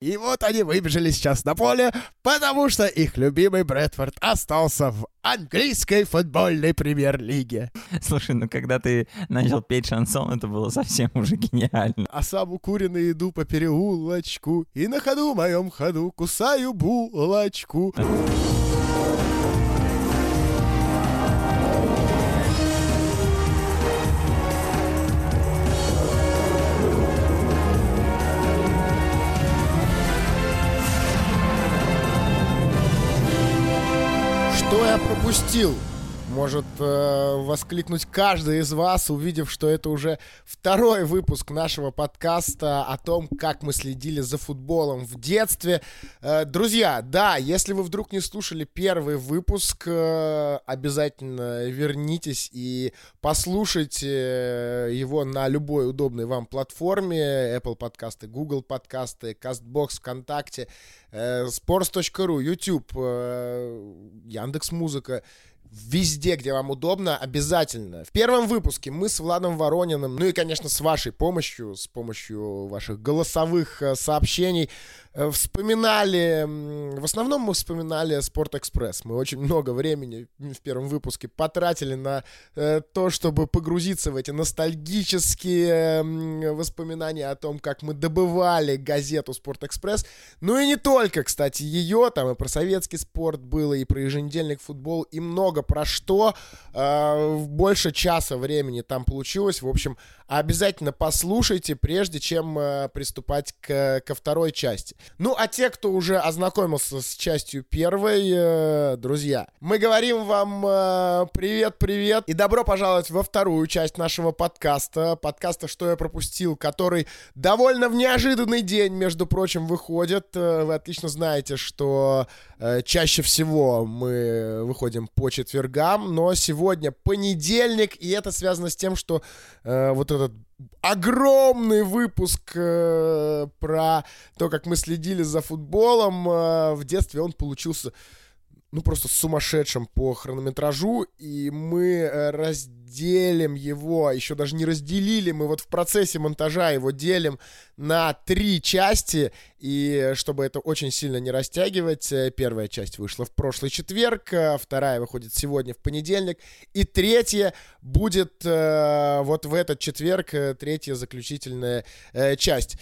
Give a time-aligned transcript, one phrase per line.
[0.00, 1.92] И вот они выбежали сейчас на поле,
[2.22, 7.70] потому что их любимый Брэдфорд остался в английской футбольной премьер-лиге.
[8.00, 12.06] Слушай, ну когда ты начал петь шансон, это было совсем уже гениально.
[12.08, 17.94] А сам укуренный иду по переулочку, и на ходу моем ходу кусаю булочку.
[35.30, 35.89] Что я пропустил?
[36.40, 42.96] Может э, воскликнуть каждый из вас, увидев, что это уже второй выпуск нашего подкаста о
[42.96, 45.82] том, как мы следили за футболом в детстве.
[46.22, 54.08] Э, друзья, да, если вы вдруг не слушали первый выпуск, э, обязательно вернитесь и послушайте
[54.08, 57.20] э, его на любой удобной вам платформе.
[57.54, 60.68] Apple подкасты, Google подкасты, CastBox, ВКонтакте,
[61.12, 65.22] э, Sports.ru, YouTube, э, Яндекс.Музыка
[65.70, 68.04] везде, где вам удобно, обязательно.
[68.04, 72.66] В первом выпуске мы с Владом Ворониным, ну и, конечно, с вашей помощью, с помощью
[72.66, 74.68] ваших голосовых э, сообщений,
[75.32, 79.04] вспоминали, в основном мы вспоминали Спорт Экспресс.
[79.04, 82.22] Мы очень много времени в первом выпуске потратили на
[82.54, 86.02] э, то, чтобы погрузиться в эти ностальгические
[86.52, 90.06] воспоминания о том, как мы добывали газету Спорт Экспресс.
[90.40, 94.60] Ну и не только, кстати, ее, там и про советский спорт было, и про еженедельник
[94.60, 96.34] футбол, и много про что.
[96.72, 99.60] Э, больше часа времени там получилось.
[99.60, 104.94] В общем, обязательно послушайте, прежде чем э, приступать к, ко второй части.
[105.18, 110.60] Ну, а те, кто уже ознакомился с частью первой, э, друзья, мы говорим вам
[111.32, 115.16] привет-привет и добро пожаловать во вторую часть нашего подкаста.
[115.16, 120.28] Подкаста «Что я пропустил», который довольно в неожиданный день, между прочим, выходит.
[120.34, 122.26] Вы отлично знаете, что
[122.84, 129.22] чаще всего мы выходим по четвергам но сегодня понедельник, и это связано с тем, что
[129.64, 130.32] э, вот этот
[130.80, 134.04] огромный выпуск э, про
[134.36, 137.92] то, как мы следили за футболом э, в детстве, он получился
[138.72, 145.32] ну, просто сумасшедшим по хронометражу, и мы э, разделим его, а еще даже не разделили,
[145.32, 147.40] мы вот в процессе монтажа его делим
[147.76, 153.32] на три части, и чтобы это очень сильно не растягивать, э, первая часть вышла в
[153.32, 156.38] прошлый четверг, э, вторая выходит сегодня в понедельник,
[156.72, 162.76] и третья будет э, вот в этот четверг, третья заключительная э, часть.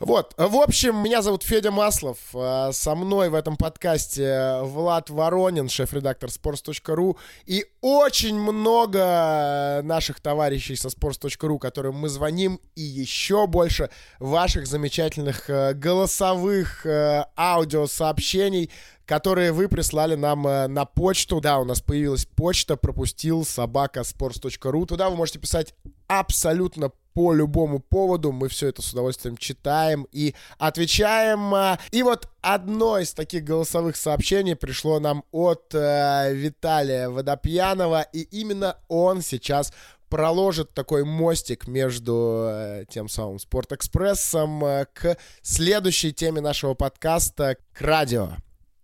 [0.00, 2.16] Вот, в общем, меня зовут Федя Маслов.
[2.32, 7.18] А, со мной в этом подкасте Влад Воронин, шеф-редактор sports.ru.
[7.44, 12.60] И очень много наших товарищей со sports.ru, которым мы звоним.
[12.76, 18.70] И еще больше ваших замечательных э, голосовых э, аудиосообщений,
[19.04, 21.42] которые вы прислали нам э, на почту.
[21.42, 24.86] Да, у нас появилась почта, пропустил собака sports.ru.
[24.86, 25.74] Туда вы можете писать
[26.06, 28.32] абсолютно по любому поводу.
[28.32, 31.54] Мы все это с удовольствием читаем и отвечаем.
[31.54, 38.20] А, и вот одно из таких голосовых сообщений пришло нам от э, Виталия Водопьянова, и
[38.22, 39.72] именно он сейчас
[40.10, 47.80] проложит такой мостик между э, тем самым Спортэкспрессом э, к следующей теме нашего подкаста, к
[47.80, 48.30] радио.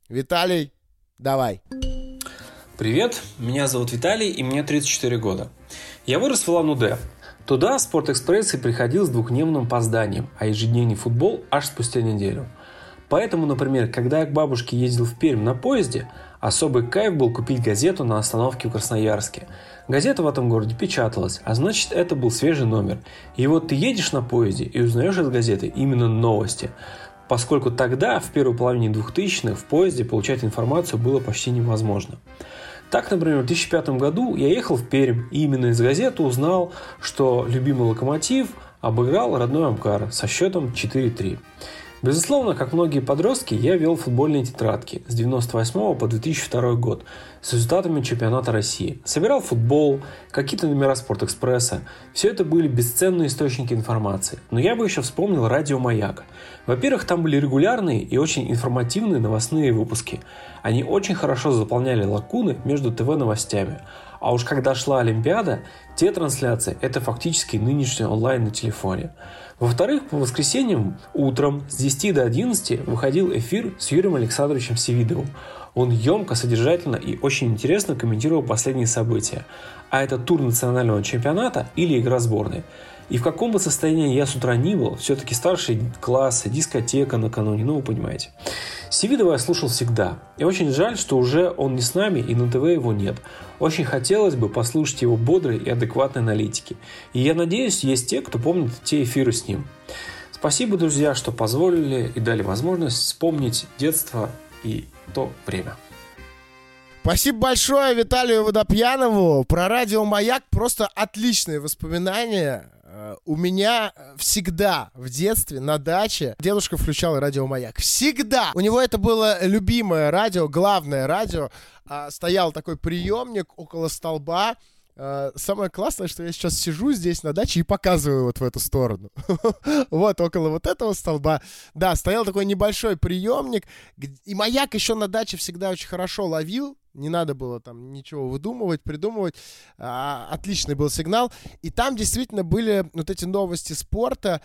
[0.08, 0.72] Виталий,
[1.18, 1.60] давай.
[2.78, 5.50] Привет, меня зовут Виталий, и мне 34 года.
[6.06, 6.98] Я вырос в Улан-Удэ,
[7.46, 12.48] Туда Спортэкспресс и приходил с двухдневным опозданием, а ежедневный футбол аж спустя неделю.
[13.08, 17.62] Поэтому, например, когда я к бабушке ездил в Пермь на поезде, особый кайф был купить
[17.62, 19.46] газету на остановке в Красноярске.
[19.86, 22.98] Газета в этом городе печаталась, а значит это был свежий номер.
[23.36, 26.70] И вот ты едешь на поезде и узнаешь из газеты именно новости.
[27.28, 32.18] Поскольку тогда, в первой половине 2000-х, в поезде получать информацию было почти невозможно.
[32.90, 37.44] Так, например, в 2005 году я ехал в Пермь и именно из газеты узнал, что
[37.48, 38.48] любимый локомотив
[38.80, 41.38] обыграл родной Амкар со счетом 4-3.
[42.02, 47.04] Безусловно, как многие подростки, я вел футбольные тетрадки с 1998 по 2002 год
[47.40, 49.00] с результатами чемпионата России.
[49.04, 50.00] Собирал футбол,
[50.30, 51.80] какие-то номера Спортэкспресса.
[52.12, 54.38] Все это были бесценные источники информации.
[54.50, 56.24] Но я бы еще вспомнил радио «Маяк».
[56.66, 60.20] Во-первых, там были регулярные и очень информативные новостные выпуски.
[60.62, 63.80] Они очень хорошо заполняли лакуны между ТВ-новостями.
[64.20, 65.60] А уж когда шла Олимпиада,
[65.94, 69.12] те трансляции– это фактически нынешний онлайн на телефоне.
[69.58, 75.28] Во-вторых, по воскресеньям утром с 10 до 11 выходил эфир с Юрием Александровичем Севидовым.
[75.74, 79.46] Он емко, содержательно и очень интересно комментировал последние события.
[79.88, 82.64] А это тур национального чемпионата или игра сборной.
[83.08, 87.64] И в каком бы состоянии я с утра ни был, все-таки старший класс, дискотека накануне,
[87.64, 88.30] ну вы понимаете.
[88.90, 90.18] Севидова я слушал всегда.
[90.38, 93.16] И очень жаль, что уже он не с нами и на ТВ его нет.
[93.60, 96.76] Очень хотелось бы послушать его бодрой и адекватной аналитики.
[97.12, 99.66] И я надеюсь, есть те, кто помнит те эфиры с ним.
[100.32, 104.30] Спасибо, друзья, что позволили и дали возможность вспомнить детство
[104.64, 105.76] и то время.
[107.02, 109.44] Спасибо большое Виталию Водопьянову.
[109.44, 112.68] Про радио «Маяк» просто отличные воспоминания.
[112.98, 117.78] Э, у меня всегда в детстве на даче дедушка включал радио «Маяк».
[117.78, 118.52] Всегда!
[118.54, 121.50] У него это было любимое радио, главное радио.
[121.84, 124.56] А, стоял такой приемник около столба,
[124.96, 129.10] самое классное, что я сейчас сижу здесь на даче и показываю вот в эту сторону.
[129.90, 131.42] вот около вот этого столба.
[131.74, 133.66] Да, стоял такой небольшой приемник.
[134.24, 136.78] И маяк еще на даче всегда очень хорошо ловил.
[136.94, 139.34] Не надо было там ничего выдумывать, придумывать.
[139.76, 141.30] А, отличный был сигнал.
[141.60, 144.40] И там действительно были вот эти новости спорта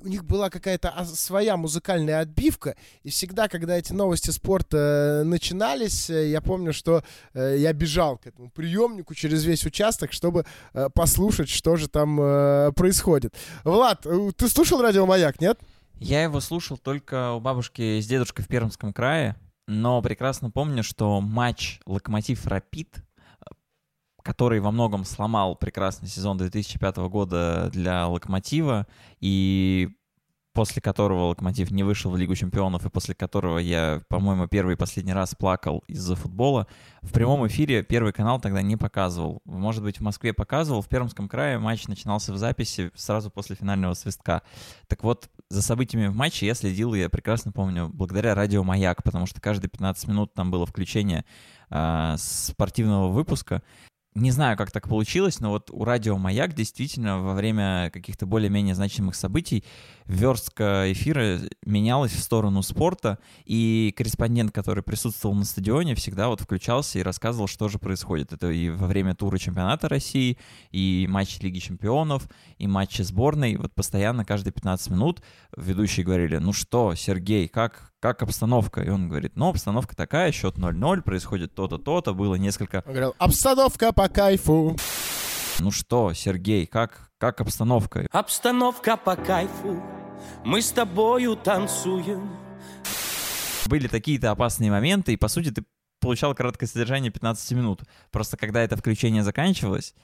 [0.00, 6.10] у них была какая-то своя музыкальная отбивка, и всегда, когда эти новости спорта э, начинались,
[6.10, 7.02] э, я помню, что
[7.34, 10.44] э, я бежал к этому приемнику через весь участок, чтобы
[10.94, 12.16] послушать, что же там
[12.74, 13.34] происходит.
[13.64, 14.06] Влад,
[14.36, 15.58] ты слушал радио «Маяк», нет?
[15.98, 19.36] Я его слушал только у бабушки с дедушкой в Пермском крае,
[19.66, 23.02] но прекрасно помню, что матч «Локомотив-Рапид»
[24.28, 28.86] который во многом сломал прекрасный сезон 2005 года для Локомотива,
[29.20, 29.88] и
[30.52, 34.76] после которого Локомотив не вышел в Лигу чемпионов, и после которого я, по-моему, первый и
[34.76, 36.66] последний раз плакал из-за футбола,
[37.00, 39.40] в прямом эфире Первый канал тогда не показывал.
[39.46, 43.94] Может быть, в Москве показывал, в Пермском крае матч начинался в записи сразу после финального
[43.94, 44.42] свистка.
[44.88, 49.24] Так вот, за событиями в матче я следил, я прекрасно помню, благодаря радио «Маяк», потому
[49.24, 51.24] что каждые 15 минут там было включение
[51.70, 53.62] э, спортивного выпуска,
[54.14, 58.74] не знаю, как так получилось, но вот у радио «Маяк» действительно во время каких-то более-менее
[58.74, 59.64] значимых событий
[60.08, 66.98] верстка эфира менялась в сторону спорта, и корреспондент, который присутствовал на стадионе, всегда вот включался
[66.98, 68.32] и рассказывал, что же происходит.
[68.32, 70.38] Это и во время тура чемпионата России,
[70.70, 73.56] и матчи Лиги чемпионов, и матчи сборной.
[73.56, 75.22] Вот постоянно, каждые 15 минут
[75.56, 78.82] ведущие говорили, ну что, Сергей, как, как обстановка?
[78.82, 82.82] И он говорит, ну, обстановка такая, счет 0-0, происходит то-то, то-то, было несколько...
[82.86, 84.76] Он говорил, обстановка по кайфу.
[85.60, 88.06] Ну что, Сергей, как, как обстановка?
[88.12, 89.82] Обстановка по кайфу,
[90.44, 92.28] мы с тобою танцуем.
[93.66, 95.64] Были такие-то опасные моменты, и, по сути, ты
[96.00, 97.82] получал короткое содержание 15 минут.
[98.10, 99.94] Просто когда это включение заканчивалось,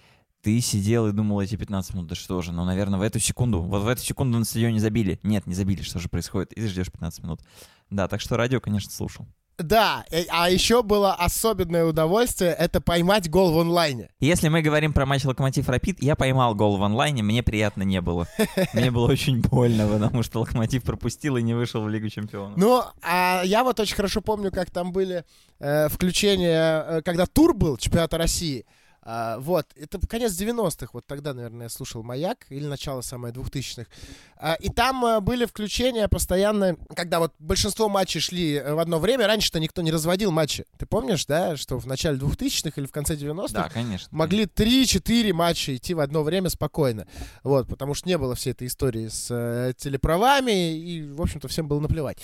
[0.43, 3.63] ты сидел и думал эти 15 минут, да что же, ну, наверное, в эту секунду,
[3.63, 5.19] вот в эту секунду на стадионе забили.
[5.23, 7.41] Нет, не забили, что же происходит, и ты ждешь 15 минут.
[7.89, 9.27] Да, так что радио, конечно, слушал.
[9.59, 14.11] Да, э, а еще было особенное удовольствие— это поймать гол в онлайне.
[14.21, 18.01] Если мы говорим про матч Локомотив Рапид, я поймал гол в онлайне, мне приятно не
[18.01, 18.27] было.
[18.73, 22.57] Мне было очень больно, потому что Локомотив пропустил и не вышел в Лигу Чемпионов.
[22.57, 25.25] Ну, а я вот очень хорошо помню, как там были
[25.61, 28.67] э, включения, э, когда тур был чемпионата России—
[29.07, 33.87] а, вот, это конец 90-х, вот тогда, наверное, я слушал «Маяк», или начало самое 2000-х.
[34.39, 38.99] А, и там а, были включения постоянно, когда вот большинство матчей шли э, в одно
[38.99, 39.27] время.
[39.27, 40.65] Раньше-то никто не разводил матчи.
[40.79, 45.33] Ты помнишь, да, что в начале 2000-х или в конце 90-х да, конечно, могли 3-4
[45.35, 47.07] матча идти в одно время спокойно.
[47.43, 51.69] Вот, потому что не было всей этой истории с э, телеправами, и, в общем-то, всем
[51.69, 52.19] было наплевать.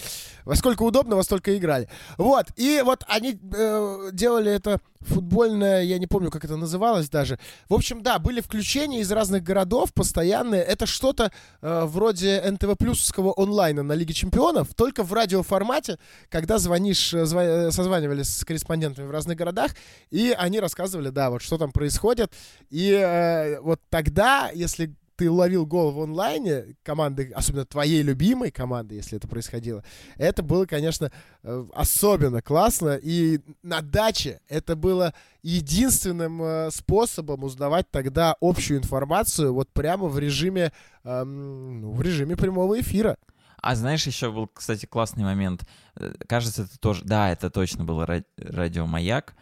[0.47, 1.91] Во сколько удобно, во столько играли.
[2.17, 7.39] Вот, и вот они э, делали это футбольное, я не помню, как это называлось даже.
[7.69, 10.63] В общем, да, были включения из разных городов постоянные.
[10.63, 17.15] Это что-то э, вроде НТВ плюсовского онлайна на Лиге Чемпионов, только в радиоформате, когда звонишь,
[17.15, 17.39] э, зв...
[17.39, 19.73] Э, созванивались с корреспондентами в разных городах,
[20.11, 22.33] и они рассказывали, да, вот что там происходит.
[22.69, 28.95] И э, вот тогда, если ты уловил гол в онлайне команды, особенно твоей любимой команды,
[28.95, 29.85] если это происходило,
[30.17, 31.13] это было, конечно,
[31.43, 32.99] э, особенно классно.
[33.03, 35.13] И на даче это было
[35.43, 40.73] единственным э, способом узнавать тогда общую информацию вот прямо в режиме,
[41.05, 43.19] эм, ну, в режиме прямого эфира.
[43.61, 45.69] А знаешь, еще был, кстати, классный момент.
[45.97, 47.05] Э, кажется, это тоже...
[47.05, 48.07] Да, это точно был
[48.39, 49.35] радио «Маяк».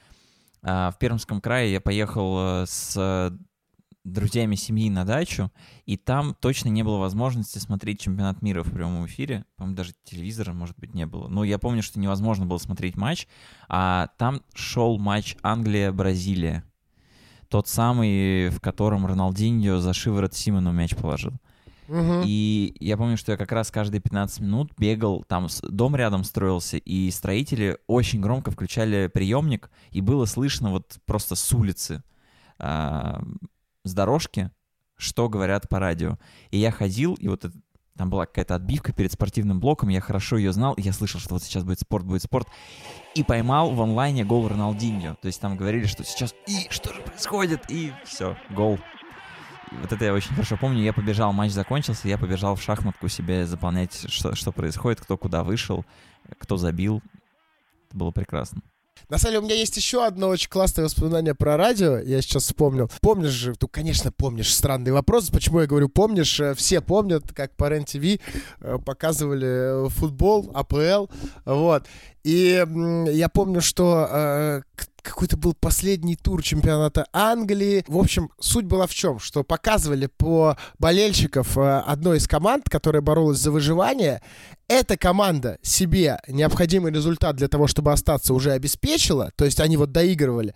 [0.60, 3.30] А, в Пермском крае я поехал с
[4.12, 5.50] друзьями семьи на дачу,
[5.86, 9.44] и там точно не было возможности смотреть чемпионат мира в прямом эфире.
[9.56, 11.28] По-моему, даже телевизора, может быть, не было.
[11.28, 13.28] Но я помню, что невозможно было смотреть матч,
[13.68, 16.64] а там шел матч Англия-Бразилия.
[17.48, 21.32] Тот самый, в котором Роналдиньо за шиворот Симону мяч положил.
[21.88, 22.22] Угу.
[22.24, 26.76] И я помню, что я как раз каждые 15 минут бегал, там дом рядом строился,
[26.76, 32.02] и строители очень громко включали приемник, и было слышно вот просто с улицы
[32.58, 33.22] а,
[33.88, 34.50] с дорожки
[34.98, 36.18] что говорят по радио.
[36.50, 37.56] И я ходил, и вот это,
[37.96, 41.34] там была какая-то отбивка перед спортивным блоком, я хорошо ее знал, и я слышал, что
[41.34, 42.48] вот сейчас будет спорт, будет спорт,
[43.14, 45.16] и поймал в онлайне гол Роналдиньо.
[45.22, 48.78] То есть там говорили, что сейчас, и что же происходит, и все, гол.
[49.70, 50.82] И вот это я очень хорошо помню.
[50.82, 55.44] Я побежал, матч закончился, я побежал в шахматку себе заполнять, что, что происходит, кто куда
[55.44, 55.84] вышел,
[56.38, 57.02] кто забил.
[57.88, 58.62] Это было прекрасно.
[59.08, 61.96] На самом деле, у меня есть еще одно очень классное воспоминание про радио.
[61.96, 62.90] Я сейчас вспомнил.
[63.00, 65.30] Помнишь же, ну, конечно, помнишь странный вопрос.
[65.30, 66.38] Почему я говорю помнишь?
[66.40, 68.20] Э, все помнят, как по РЕН-ТВ
[68.60, 71.06] э, показывали э, футбол, АПЛ.
[71.46, 71.86] Вот.
[72.28, 72.62] И
[73.10, 74.62] я помню, что
[75.02, 77.86] какой-то был последний тур чемпионата Англии.
[77.88, 79.18] В общем, суть была в чем?
[79.18, 84.20] Что показывали по болельщиков э, одной из команд, которая боролась за выживание.
[84.68, 89.30] Эта команда себе необходимый результат для того, чтобы остаться, уже обеспечила.
[89.36, 90.54] То есть они вот доигрывали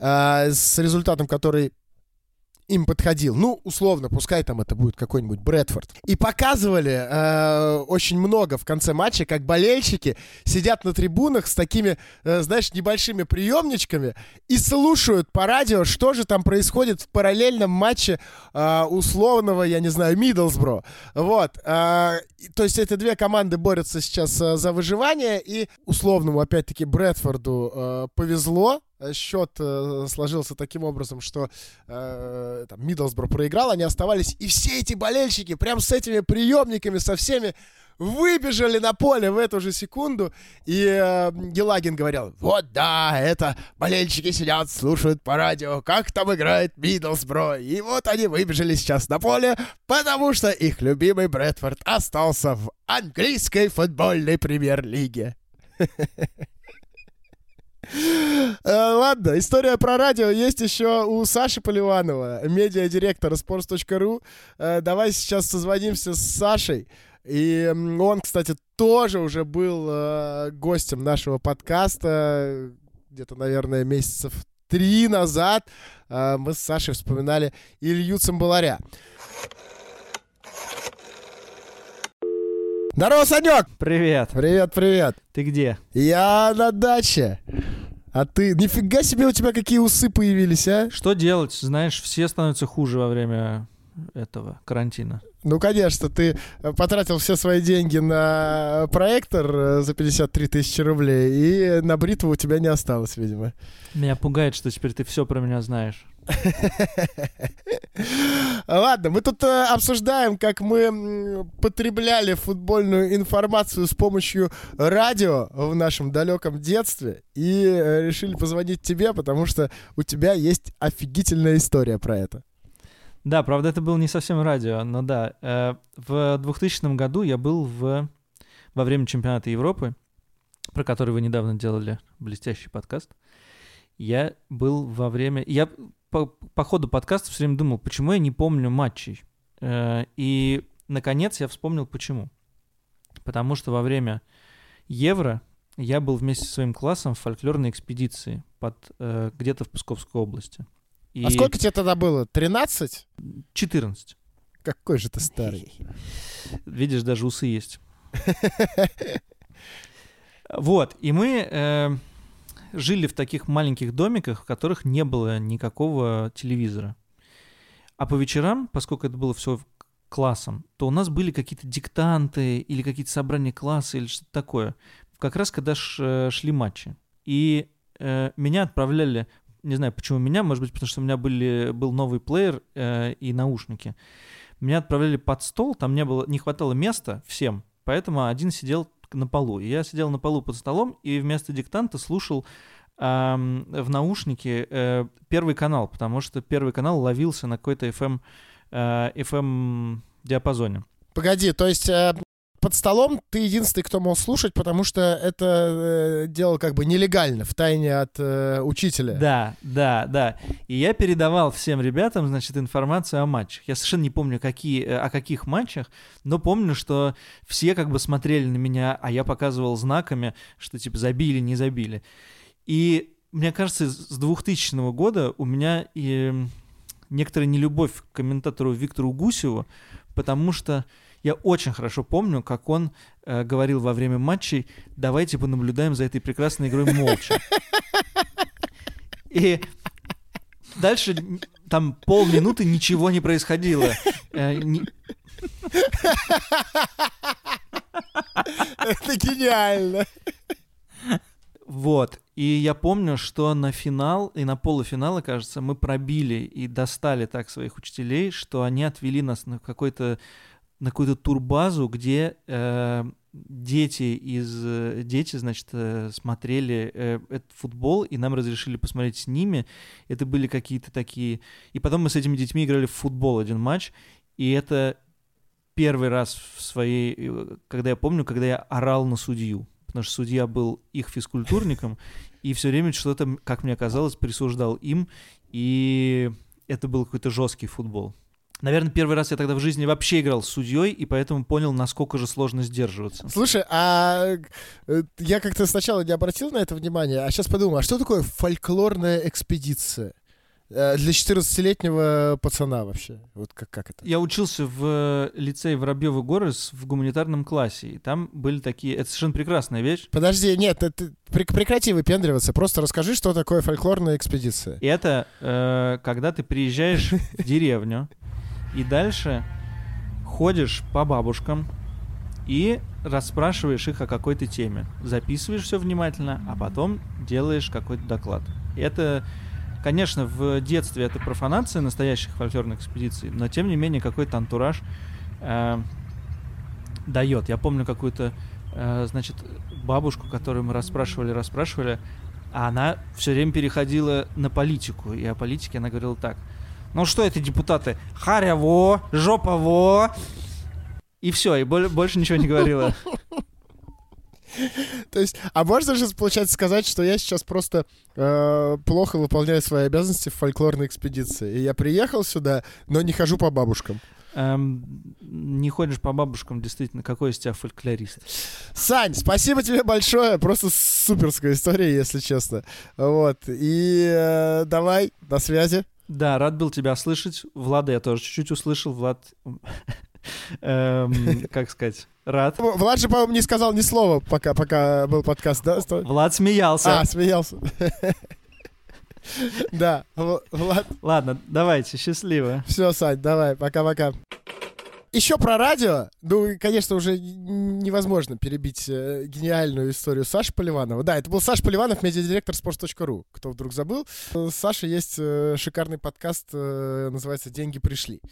[0.00, 1.72] э, с результатом, который
[2.72, 3.34] им подходил.
[3.34, 5.90] Ну, условно, пускай там это будет какой-нибудь Брэдфорд.
[6.06, 11.98] И показывали э, очень много в конце матча, как болельщики сидят на трибунах с такими,
[12.24, 14.14] э, знаешь, небольшими приемничками
[14.48, 18.18] и слушают по радио, что же там происходит в параллельном матче
[18.54, 20.84] э, условного, я не знаю, Миддлсбро.
[21.14, 21.58] Вот.
[21.64, 22.18] Э,
[22.54, 28.06] то есть эти две команды борются сейчас э, за выживание, и условному, опять-таки, Брэдфорду э,
[28.14, 28.80] повезло,
[29.12, 31.48] счет э, сложился таким образом, что
[31.88, 37.16] э, там Миддлсбро проиграл, они оставались, и все эти болельщики прям с этими приемниками, со
[37.16, 37.54] всеми
[37.98, 40.32] выбежали на поле в эту же секунду,
[40.66, 46.76] и э, Елагин говорил, вот да, это болельщики сидят, слушают по радио, как там играет
[46.76, 49.56] Миддлсбро, и вот они выбежали сейчас на поле,
[49.86, 55.36] потому что их любимый Брэдфорд остался в английской футбольной премьер-лиге.
[57.94, 64.22] Э, ладно, история про радио есть еще у Саши Поливанова, медиадиректора sports.ru.
[64.58, 66.88] Э, давай сейчас созвонимся с Сашей.
[67.24, 72.70] И он, кстати, тоже уже был э, гостем нашего подкаста
[73.10, 74.32] где-то, наверное, месяцев
[74.68, 75.68] три назад.
[76.08, 78.78] Мы с Сашей вспоминали Илью Цимбаларя.
[82.94, 83.66] Здорово, Санек!
[83.78, 84.30] Привет.
[84.32, 85.16] Привет, привет.
[85.32, 85.78] Ты где?
[85.92, 87.38] Я на даче.
[88.12, 90.90] А ты, нифига себе у тебя какие усы появились, а?
[90.90, 91.54] Что делать?
[91.54, 93.66] Знаешь, все становятся хуже во время
[94.12, 95.22] этого карантина.
[95.44, 101.32] Ну, конечно, ты э, потратил все свои деньги на проектор э, за 53 тысячи рублей,
[101.32, 103.52] и на бритву у тебя не осталось, видимо.
[103.94, 106.06] Меня пугает, что теперь ты все про меня знаешь.
[108.68, 116.12] Ладно, мы тут э, обсуждаем, как мы потребляли футбольную информацию с помощью радио в нашем
[116.12, 122.44] далеком детстве и решили позвонить тебе, потому что у тебя есть офигительная история про это.
[123.24, 125.34] Да, правда, это было не совсем радио, но да.
[125.42, 128.08] Э, в 2000 году я был в,
[128.74, 129.94] во время чемпионата Европы,
[130.72, 133.14] про который вы недавно делали блестящий подкаст.
[133.96, 135.44] Я был во время...
[135.46, 135.68] Я
[136.10, 139.22] по, по ходу подкаста все время думал, почему я не помню матчей.
[139.60, 142.28] Э, и, наконец, я вспомнил, почему.
[143.24, 144.20] Потому что во время
[144.88, 145.42] Евро
[145.76, 150.66] я был вместе со своим классом в фольклорной экспедиции под, э, где-то в Псковской области.
[151.14, 151.24] И...
[151.24, 152.26] А сколько тебе тогда было?
[152.26, 153.06] 13?
[153.52, 154.16] 14.
[154.62, 155.72] Какой же ты старый.
[156.66, 157.80] Видишь, даже усы есть.
[160.48, 161.96] Вот, и мы э,
[162.74, 166.94] жили в таких маленьких домиках, в которых не было никакого телевизора.
[167.96, 169.60] А по вечерам, поскольку это было все
[170.08, 174.74] классом, то у нас были какие-то диктанты или какие-то собрания класса или что-то такое.
[175.18, 176.96] Как раз когда ш, шли матчи.
[177.24, 179.26] И э, меня отправляли
[179.62, 183.12] не знаю, почему меня, может быть, потому что у меня были, был новый плеер э,
[183.14, 183.94] и наушники.
[184.60, 189.26] Меня отправляли под стол, там не, было, не хватало места всем, поэтому один сидел на
[189.26, 189.60] полу.
[189.60, 192.44] И я сидел на полу под столом и вместо диктанта слушал
[192.98, 198.20] э, в наушнике э, первый канал, потому что первый канал ловился на какой-то FM,
[198.70, 200.84] э, FM диапазоне.
[201.14, 202.14] Погоди, то есть э,
[202.62, 207.44] под столом ты единственный, кто мог слушать, потому что это э, делал как бы нелегально,
[207.44, 209.14] в тайне от э, учителя.
[209.14, 210.38] Да, да, да.
[210.68, 213.64] И я передавал всем ребятам, значит, информацию о матчах.
[213.66, 215.90] Я совершенно не помню, какие, э, о каких матчах,
[216.22, 217.16] но помню, что
[217.48, 222.04] все как бы смотрели на меня, а я показывал знаками, что типа забили, не забили.
[222.64, 226.32] И мне кажется, с 2000 года у меня и
[227.10, 229.66] некоторая нелюбовь к комментатору Виктору Гусеву,
[230.14, 230.84] потому что
[231.22, 232.92] я очень хорошо помню, как он
[233.24, 237.40] э, говорил во время матчей, давайте понаблюдаем за этой прекрасной игрой молча.
[239.30, 239.60] И
[240.76, 241.16] дальше
[241.68, 243.92] там полминуты ничего не происходило.
[244.32, 244.84] Э, не-
[248.78, 250.06] Это гениально.
[251.66, 252.20] Вот.
[252.34, 257.50] И я помню, что на финал и на полуфиналы, кажется, мы пробили и достали так
[257.50, 260.18] своих учителей, что они отвели нас на какой-то
[260.82, 268.16] на какую-то турбазу, где э, дети из дети, значит, э, смотрели э, этот футбол, и
[268.16, 269.64] нам разрешили посмотреть с ними.
[270.08, 271.38] Это были какие-то такие.
[271.72, 273.92] И потом мы с этими детьми играли в футбол один матч,
[274.36, 274.98] и это
[275.74, 280.14] первый раз в своей, э, когда я помню, когда я орал на судью, потому что
[280.14, 281.96] судья был их физкультурником
[282.42, 285.06] и все время что-то, как мне казалось, присуждал им,
[285.48, 286.32] и
[286.66, 288.16] это был какой-то жесткий футбол.
[288.62, 292.16] Наверное, первый раз я тогда в жизни вообще играл с судьей, и поэтому понял, насколько
[292.16, 293.28] же сложно сдерживаться.
[293.28, 294.36] Слушай, а
[294.86, 298.22] э, я как-то сначала не обратил на это внимание, а сейчас подумал, а что такое
[298.22, 300.12] фольклорная экспедиция?
[300.70, 303.20] Э, Для 14-летнего пацана вообще.
[303.34, 304.06] Вот как, как это?
[304.06, 308.94] Я учился в лицее Воробьевы горы в гуманитарном классе, и там были такие...
[308.94, 310.08] Это совершенно прекрасная вещь.
[310.10, 314.78] Подожди, нет, это, прек- прекрати выпендриваться, просто расскажи, что такое фольклорная экспедиция.
[314.80, 318.08] Это э, когда ты приезжаешь в деревню
[318.74, 319.44] и дальше
[320.24, 321.66] ходишь по бабушкам
[322.46, 324.86] и расспрашиваешь их о какой-то теме.
[325.02, 328.42] Записываешь все внимательно, а потом делаешь какой-то доклад.
[328.76, 329.24] Это,
[329.82, 334.82] конечно, в детстве это профанация настоящих фольклорных экспедиций, но тем не менее какой-то антураж
[335.40, 335.80] э,
[337.06, 337.48] дает.
[337.48, 338.32] Я помню какую-то,
[338.74, 339.36] э, значит,
[339.84, 341.98] бабушку, которую мы расспрашивали, расспрашивали,
[342.52, 345.12] а она все время переходила на политику.
[345.12, 346.36] И о политике она говорила так.
[346.94, 347.96] Ну что это, депутаты?
[348.14, 350.14] Харяво, жопово.
[351.20, 352.94] И все, и боль- больше ничего не говорила.
[355.10, 359.84] То есть, а можно же, получается, сказать, что я сейчас просто э, плохо выполняю свои
[359.84, 361.58] обязанности в фольклорной экспедиции.
[361.58, 364.00] И я приехал сюда, но не хожу по бабушкам.
[364.34, 368.18] Эм, не ходишь по бабушкам, действительно, какой из тебя фольклорист?
[368.74, 370.38] Сань, спасибо тебе большое.
[370.38, 372.64] Просто суперская история, если честно.
[372.96, 373.44] Вот.
[373.46, 375.84] И э, давай, до связи.
[376.12, 377.42] Да, рад был тебя слышать.
[377.54, 378.92] Влада я тоже чуть-чуть услышал.
[378.92, 379.24] Влад,
[380.60, 382.58] эм, как сказать, рад.
[382.58, 385.80] Влад же, по-моему, не сказал ни слова, пока, пока был подкаст, да?
[385.88, 387.00] Влад смеялся.
[387.00, 387.56] А, смеялся.
[389.70, 392.64] Да, Влад, Ладно, давайте, счастливо.
[392.66, 394.12] все, Сань, давай, пока-пока.
[395.12, 396.08] Еще про радио.
[396.22, 401.02] Ну, конечно, уже невозможно перебить э, гениальную историю Саши Поливанова.
[401.02, 403.26] Да, это был Саша Поливанов, медиадиректор sports.ru.
[403.30, 404.06] Кто вдруг забыл.
[404.32, 408.22] У Саши есть э, шикарный подкаст, э, называется «Деньги пришли».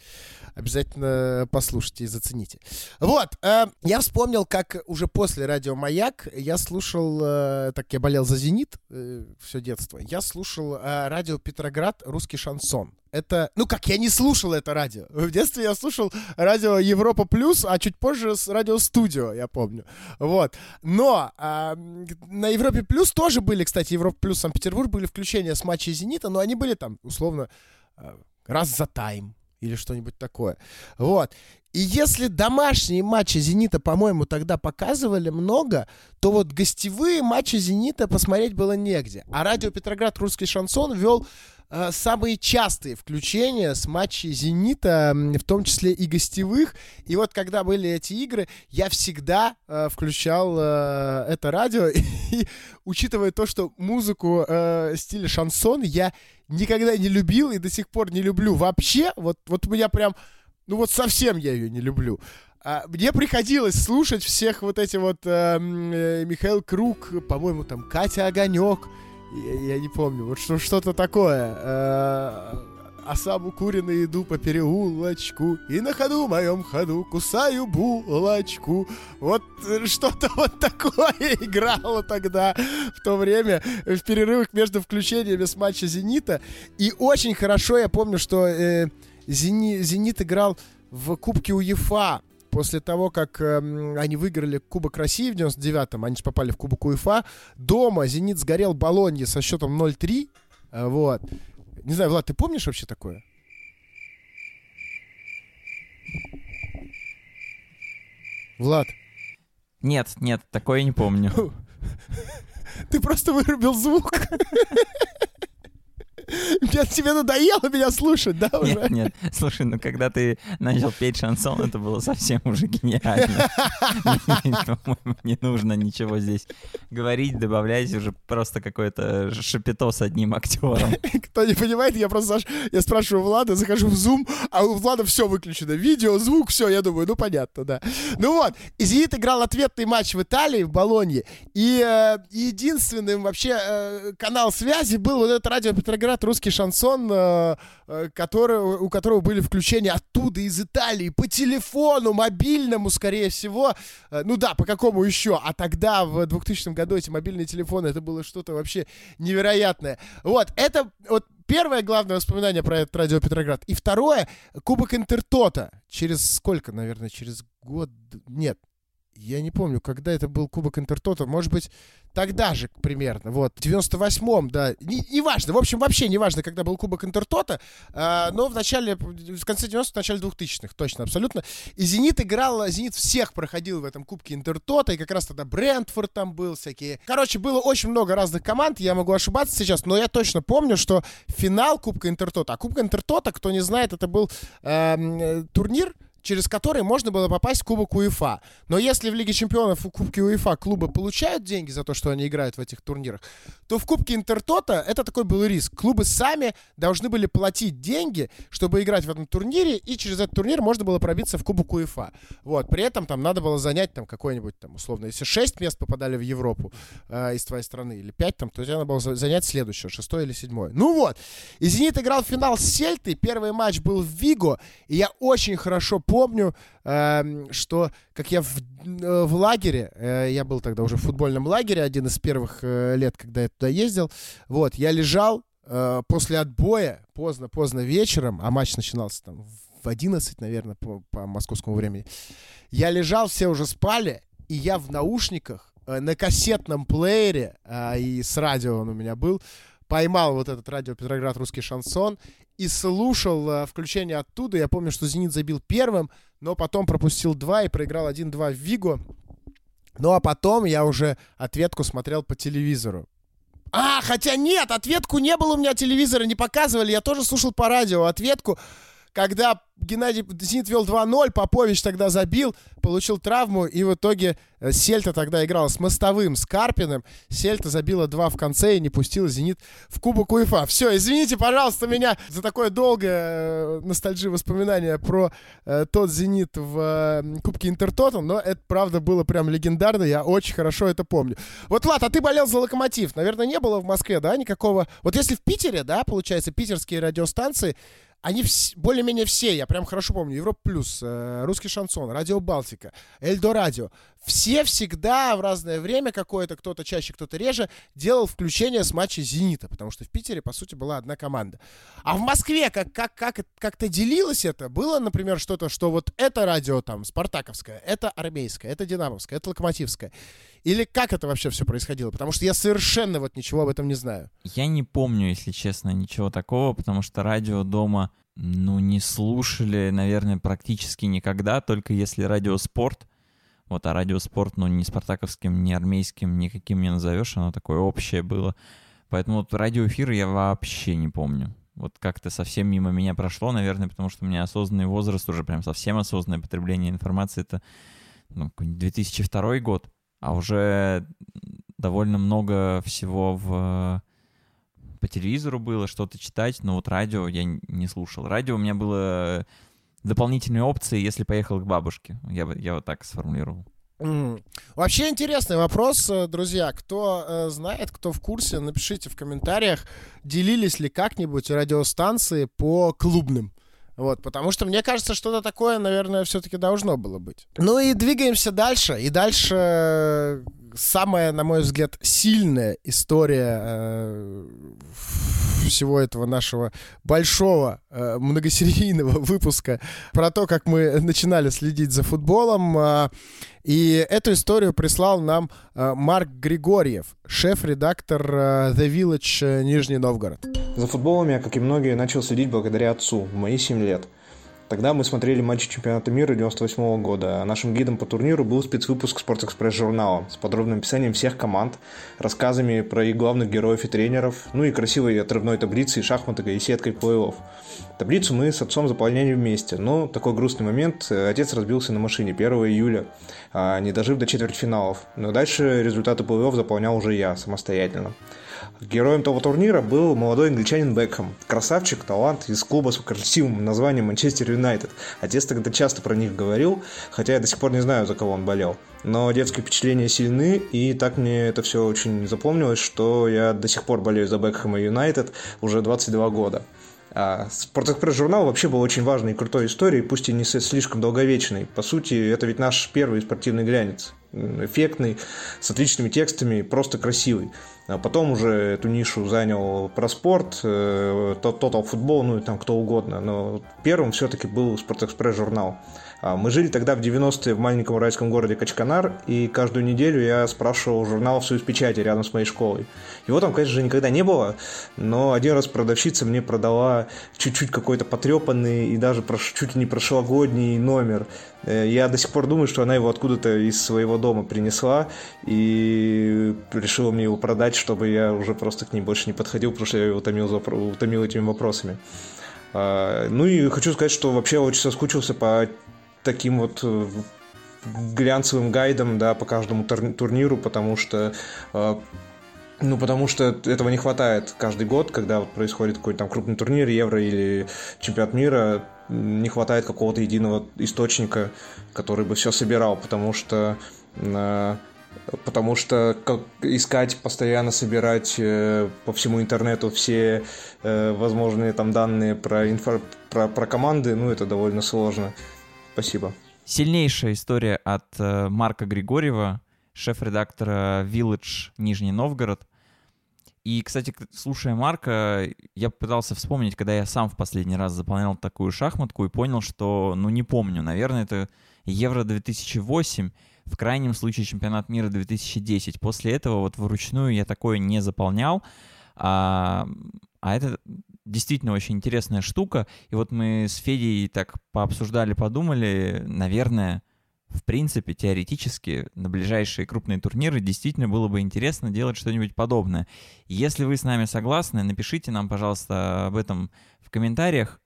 [0.55, 2.57] Обязательно послушайте и зацените.
[2.99, 7.19] Вот, я вспомнил, как уже после радио «Маяк» я слушал,
[7.73, 8.75] так я болел за «Зенит»
[9.39, 12.01] все детство, я слушал радио «Петроград.
[12.05, 12.93] Русский шансон».
[13.11, 15.05] Это, ну как, я не слушал это радио.
[15.09, 19.85] В детстве я слушал радио Европа Плюс, а чуть позже с радио Студио, я помню.
[20.17, 20.55] Вот.
[20.81, 25.93] Но а, на Европе Плюс тоже были, кстати, Европа Плюс Санкт-Петербург были включения с матчей
[25.93, 27.49] Зенита, но они были там, условно,
[27.97, 30.57] а, раз за тайм или что-нибудь такое.
[30.97, 31.33] Вот.
[31.73, 35.87] И если домашние матчи «Зенита», по-моему, тогда показывали много,
[36.19, 39.23] то вот гостевые матчи «Зенита» посмотреть было негде.
[39.31, 40.17] А радио «Петроград.
[40.17, 41.25] Русский шансон» вел
[41.91, 46.75] самые частые включения с матчей «Зенита», в том числе и гостевых.
[47.05, 51.87] И вот когда были эти игры, я всегда э, включал э, это радио.
[52.31, 52.47] И
[52.85, 56.13] учитывая то, что музыку э, стиля шансон я
[56.47, 60.15] никогда не любил и до сих пор не люблю вообще, вот, вот у меня прям,
[60.67, 62.19] ну вот совсем я ее не люблю.
[62.63, 68.27] А, мне приходилось слушать всех вот эти вот э, э, Михаил Круг, по-моему, там Катя
[68.27, 68.87] Огонек,
[69.33, 71.55] я, я не помню, вот что, что-то такое.
[71.57, 72.55] Э,
[73.03, 78.87] а сам укуренный иду по переулочку И на ходу, моем ходу, кусаю булочку.
[79.19, 82.55] Вот э, что-то вот такое играло тогда
[82.95, 86.41] В то время э, в перерывах между включениями с матча «Зенита»
[86.77, 88.87] И очень хорошо я помню, что э,
[89.27, 90.57] «Зени- «Зенит» играл
[90.91, 96.23] в Кубке УЕФА После того, как эм, они выиграли Кубок России в 99-м, они же
[96.23, 97.23] попали в Кубок УЕФА,
[97.55, 100.29] дома «Зенит» сгорел Болонье со счетом 0-3.
[100.71, 101.21] э, Вот.
[101.83, 103.23] Не знаю, Влад, ты помнишь вообще такое?
[108.59, 108.87] Влад,
[109.81, 111.31] Нет, нет, такое я не помню.
[112.91, 114.11] ты просто вырубил звук.
[116.61, 118.73] Нет, тебе надоело меня слушать, да, уже?
[118.73, 123.49] Нет, нет, слушай, ну когда ты начал петь шансон, это было совсем уже гениально.
[125.23, 126.47] Не нужно ничего здесь
[126.89, 130.95] говорить, добавлять уже просто какое-то шапито с одним актером.
[131.23, 132.39] Кто не понимает, я просто
[132.71, 135.71] я спрашиваю Влада, захожу в Zoom, а у Влада все выключено.
[135.71, 137.81] Видео, звук, все, я думаю, ну понятно, да.
[138.17, 143.57] Ну вот, и «Зенит» играл ответный матч в Италии, в Болонье, и э, единственным вообще
[143.59, 147.55] э, канал связи был вот этот радио Петроград, русский шансон, э,
[147.87, 153.73] э, который, у которого были включения оттуда, из Италии, по телефону, мобильному, скорее всего.
[154.09, 155.39] Э, ну да, по какому еще?
[155.43, 159.97] А тогда, в 2000 году, эти мобильные телефоны, это было что-то вообще невероятное.
[160.23, 163.63] Вот, это вот первое главное воспоминание про этот радио Петроград.
[163.65, 164.27] И второе,
[164.63, 165.71] Кубок Интертота.
[165.89, 167.89] Через сколько, наверное, через год?
[168.27, 168.57] Нет,
[169.21, 171.25] я не помню, когда это был Кубок Интертота.
[171.25, 171.69] Может быть,
[172.13, 173.31] тогда же примерно.
[173.31, 174.73] Вот, в 98-м, да.
[174.79, 175.51] Неважно.
[175.51, 177.61] Не в общем, вообще не важно, когда был Кубок Интертота.
[177.93, 180.73] А, но в начале, в конце 90-х, в начале 2000-х.
[180.75, 181.43] Точно, абсолютно.
[181.75, 184.93] И «Зенит» играл, «Зенит» всех проходил в этом Кубке Интертота.
[184.93, 186.99] И как раз тогда Брентфорд там был, всякие.
[187.05, 188.79] Короче, было очень много разных команд.
[188.79, 192.53] Я могу ошибаться сейчас, но я точно помню, что финал Кубка Интертота.
[192.53, 194.31] А Кубка Интертота, кто не знает, это был
[194.63, 198.41] э, турнир, через который можно было попасть в Кубок УЕФА.
[198.67, 202.27] Но если в Лиге Чемпионов у Кубке УЕФА клубы получают деньги за то, что они
[202.27, 203.21] играют в этих турнирах,
[203.67, 205.75] то в Кубке Интертота это такой был риск.
[205.75, 210.61] Клубы сами должны были платить деньги, чтобы играть в этом турнире, и через этот турнир
[210.61, 212.11] можно было пробиться в Кубок УЕФА.
[212.43, 212.67] Вот.
[212.69, 216.21] При этом там надо было занять там какой-нибудь, там, условно, если 6 мест попадали в
[216.21, 216.71] Европу
[217.09, 220.33] э, из твоей страны, или 5 там, то тебе надо было занять следующее, шестое или
[220.33, 220.71] седьмое.
[220.73, 221.17] Ну вот.
[221.59, 225.55] И «Зенит» играл в финал с Сельтой, первый матч был в Виго, и я очень
[225.55, 230.97] хорошо помню, э, что как я в, э, в лагере, э, я был тогда уже
[230.97, 234.11] в футбольном лагере, один из первых э, лет, когда я туда ездил,
[234.49, 235.43] вот, я лежал
[236.07, 239.45] после отбоя, поздно-поздно вечером, а матч начинался там
[239.83, 242.05] в 11, наверное, по, по московскому времени,
[242.71, 247.55] я лежал, все уже спали, и я в наушниках, на кассетном плеере,
[247.97, 249.41] и с радио он у меня был,
[249.91, 252.17] поймал вот этот радио Петроград русский шансон
[252.57, 254.57] и слушал э, включение оттуда.
[254.57, 259.01] Я помню, что «Зенит» забил первым, но потом пропустил два и проиграл 1-2 в «Виго».
[259.97, 263.05] Ну, а потом я уже ответку смотрел по телевизору.
[263.73, 266.93] А, хотя нет, ответку не было у меня телевизора, не показывали.
[266.93, 268.57] Я тоже слушал по радио ответку,
[269.13, 275.11] когда Геннадий Зенит вел 2-0, Попович тогда забил, получил травму, и в итоге э, Сельта
[275.11, 277.03] тогда играла с Мостовым, с Карпиным.
[277.29, 280.65] Сельта забила 2 в конце и не пустила Зенит в Кубок УЕФА.
[280.67, 285.31] Все, извините, пожалуйста, меня за такое долгое э, ностальджи воспоминание про
[285.65, 290.53] э, тот Зенит в э, Кубке Интертота, но это, правда, было прям легендарно, я очень
[290.53, 291.37] хорошо это помню.
[291.69, 293.15] Вот, Влад, а ты болел за Локомотив.
[293.15, 294.87] Наверное, не было в Москве, да, никакого...
[295.01, 297.75] Вот если в Питере, да, получается, питерские радиостанции,
[298.21, 302.91] они вс- более-менее все, я прям хорошо помню, Европа Плюс, э, Русский Шансон, Радио Балтика,
[303.19, 303.89] Эльдо Радио,
[304.25, 309.67] все всегда в разное время какое-то, кто-то чаще, кто-то реже, делал включение с матча «Зенита»,
[309.67, 311.59] потому что в Питере, по сути, была одна команда.
[312.03, 314.69] А в Москве как, как, как, как-то делилось это?
[314.69, 320.11] Было, например, что-то, что вот это радио там спартаковское, это армейское, это динамовское, это локомотивское.
[320.63, 322.11] Или как это вообще все происходило?
[322.11, 324.29] Потому что я совершенно вот ничего об этом не знаю.
[324.43, 330.37] Я не помню, если честно, ничего такого, потому что радио дома, ну, не слушали, наверное,
[330.37, 333.07] практически никогда, только если радиоспорт.
[333.71, 338.55] Вот, а радиоспорт, ну, ни спартаковским, ни армейским, никаким не назовешь, оно такое общее было.
[339.09, 341.55] Поэтому вот радиоэфиры я вообще не помню.
[341.75, 345.63] Вот как-то совсем мимо меня прошло, наверное, потому что у меня осознанный возраст, уже прям
[345.63, 347.61] совсем осознанное потребление информации, это
[348.29, 349.89] ну, 2002 год
[350.21, 351.07] а уже
[351.77, 354.01] довольно много всего в
[354.99, 358.27] по телевизору было, что-то читать, но вот радио я не слушал.
[358.27, 359.47] Радио у меня было
[360.03, 362.19] дополнительной опцией, если поехал к бабушке.
[362.29, 363.65] Я, я вот так сформулировал.
[363.99, 364.43] Mm.
[364.75, 366.71] Вообще интересный вопрос, э, друзья.
[366.71, 369.85] Кто э, знает, кто в курсе, напишите в комментариях,
[370.23, 373.53] делились ли как-нибудь радиостанции по клубным.
[373.97, 377.47] Вот, потому что мне кажется, что-то такое, наверное, все-таки должно было быть.
[377.57, 378.99] Ну и двигаемся дальше.
[378.99, 384.47] И дальше э, самая, на мой взгляд, сильная история э,
[385.65, 386.71] всего этого нашего
[387.03, 389.79] большого э, многосерийного выпуска
[390.13, 392.77] про то, как мы начинали следить за футболом.
[392.77, 393.09] Э,
[393.63, 400.45] и эту историю прислал нам э, Марк Григорьев, шеф-редактор э, The Village э, Нижний Новгород.
[400.75, 404.07] За футболом я, как и многие, начал следить благодаря отцу мои 7 лет.
[404.71, 407.43] Тогда мы смотрели матчи чемпионата мира 98 года.
[407.43, 411.77] Нашим гидом по турниру был спецвыпуск «Спортэкспресс» журнала с подробным описанием всех команд,
[412.19, 416.93] рассказами про их главных героев и тренеров, ну и красивой отрывной таблицей, шахматой и сеткой
[416.93, 417.35] плей-офф.
[417.99, 421.11] Таблицу мы с отцом заполняли вместе, но такой грустный момент.
[421.11, 423.03] Отец разбился на машине 1 июля,
[423.51, 424.99] а, не дожив до четвертьфиналов.
[425.17, 428.13] Но дальше результаты плей-офф заполнял уже я самостоятельно.
[428.81, 431.35] Героем того турнира был молодой англичанин Бекхэм.
[431.45, 434.89] Красавчик, талант из клуба с красивым названием Манчестер Юнайтед.
[435.21, 438.31] Отец тогда часто про них говорил, хотя я до сих пор не знаю, за кого
[438.31, 438.77] он болел.
[439.03, 443.83] Но детские впечатления сильны, и так мне это все очень запомнилось, что я до сих
[443.83, 446.63] пор болею за Бекхэма Юнайтед уже 22 года.
[447.13, 451.65] А Спортэкспресс журнал вообще был очень важной и крутой историей, пусть и не слишком долговечной.
[451.65, 454.13] По сути, это ведь наш первый спортивный глянец.
[454.31, 455.17] Эффектный,
[455.59, 457.51] с отличными текстами, просто красивый.
[457.87, 462.75] А потом уже эту нишу занял про спорт, э, Total Football, ну и там кто
[462.75, 463.19] угодно.
[463.19, 465.79] Но первым все-таки был Спортэкспресс журнал.
[466.21, 471.05] Мы жили тогда в 90-е в маленьком райском городе Качканар, и каждую неделю я спрашивал
[471.05, 472.85] журнал в «Союз печати» рядом с моей школой.
[473.27, 474.55] Его там, конечно же, никогда не было,
[474.97, 477.07] но один раз продавщица мне продала
[477.37, 479.23] чуть-чуть какой-то потрепанный и даже
[479.55, 481.25] чуть не прошлогодний номер.
[481.63, 485.07] Э, я до сих пор думаю, что она его откуда-то из своего дома принесла
[485.45, 489.87] и решила мне его продать, чтобы я уже просто к ней больше не подходил, потому
[489.87, 491.97] что я его утомил, утомил этими вопросами.
[492.73, 495.67] А, ну и хочу сказать, что вообще очень соскучился по
[496.23, 497.07] таким вот э,
[498.13, 501.33] глянцевым гайдом, да, по каждому турниру, потому что
[501.73, 501.95] э,
[502.81, 506.87] ну, потому что этого не хватает каждый год, когда вот происходит какой-то там крупный турнир,
[506.87, 507.67] Евро или
[507.99, 511.51] Чемпионат мира, не хватает какого-то единого источника,
[511.93, 513.77] который бы все собирал, потому что
[514.15, 514.75] э,
[515.45, 520.43] потому что как искать, постоянно собирать э, по всему интернету все
[520.83, 525.33] э, возможные там данные про, инфо, про, про команды, ну, это довольно сложно.
[525.93, 526.33] Спасибо.
[526.65, 529.61] Сильнейшая история от э, Марка Григорьева,
[529.93, 532.67] шеф-редактора Village Нижний Новгород.
[533.63, 538.71] И, кстати, слушая Марка, я пытался вспомнить, когда я сам в последний раз заполнял такую
[538.71, 541.49] шахматку и понял, что, ну, не помню, наверное, это
[541.85, 543.31] Евро 2008,
[543.65, 545.99] в крайнем случае чемпионат мира 2010.
[545.99, 548.63] После этого вот вручную я такое не заполнял,
[549.15, 549.87] а,
[550.39, 550.79] а это
[551.31, 552.87] действительно очень интересная штука.
[553.09, 557.03] И вот мы с Федей так пообсуждали, подумали, наверное,
[557.49, 563.07] в принципе, теоретически на ближайшие крупные турниры действительно было бы интересно делать что-нибудь подобное.
[563.47, 567.81] Если вы с нами согласны, напишите нам, пожалуйста, об этом в комментариях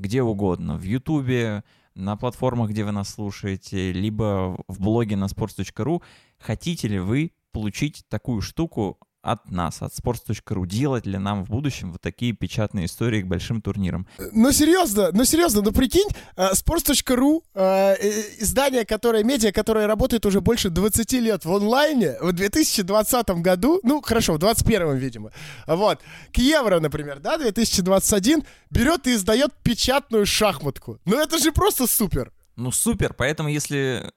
[0.00, 0.76] где угодно.
[0.76, 1.62] В Ютубе,
[1.94, 6.02] на платформах, где вы нас слушаете, либо в блоге на sports.ru.
[6.38, 11.92] Хотите ли вы получить такую штуку от нас, от sports.ru, делать ли нам в будущем
[11.92, 14.06] вот такие печатные истории к большим турнирам.
[14.32, 17.96] Ну, серьезно, ну, серьезно, ну, прикинь, э, sports.ru, э,
[18.38, 24.00] издание, которое, медиа, которое работает уже больше 20 лет в онлайне, в 2020 году, ну,
[24.00, 25.32] хорошо, в 2021, видимо,
[25.66, 26.00] вот,
[26.32, 30.98] к Евро, например, да, 2021, берет и издает печатную шахматку.
[31.04, 32.32] Ну, это же просто супер.
[32.56, 34.10] Ну, супер, поэтому если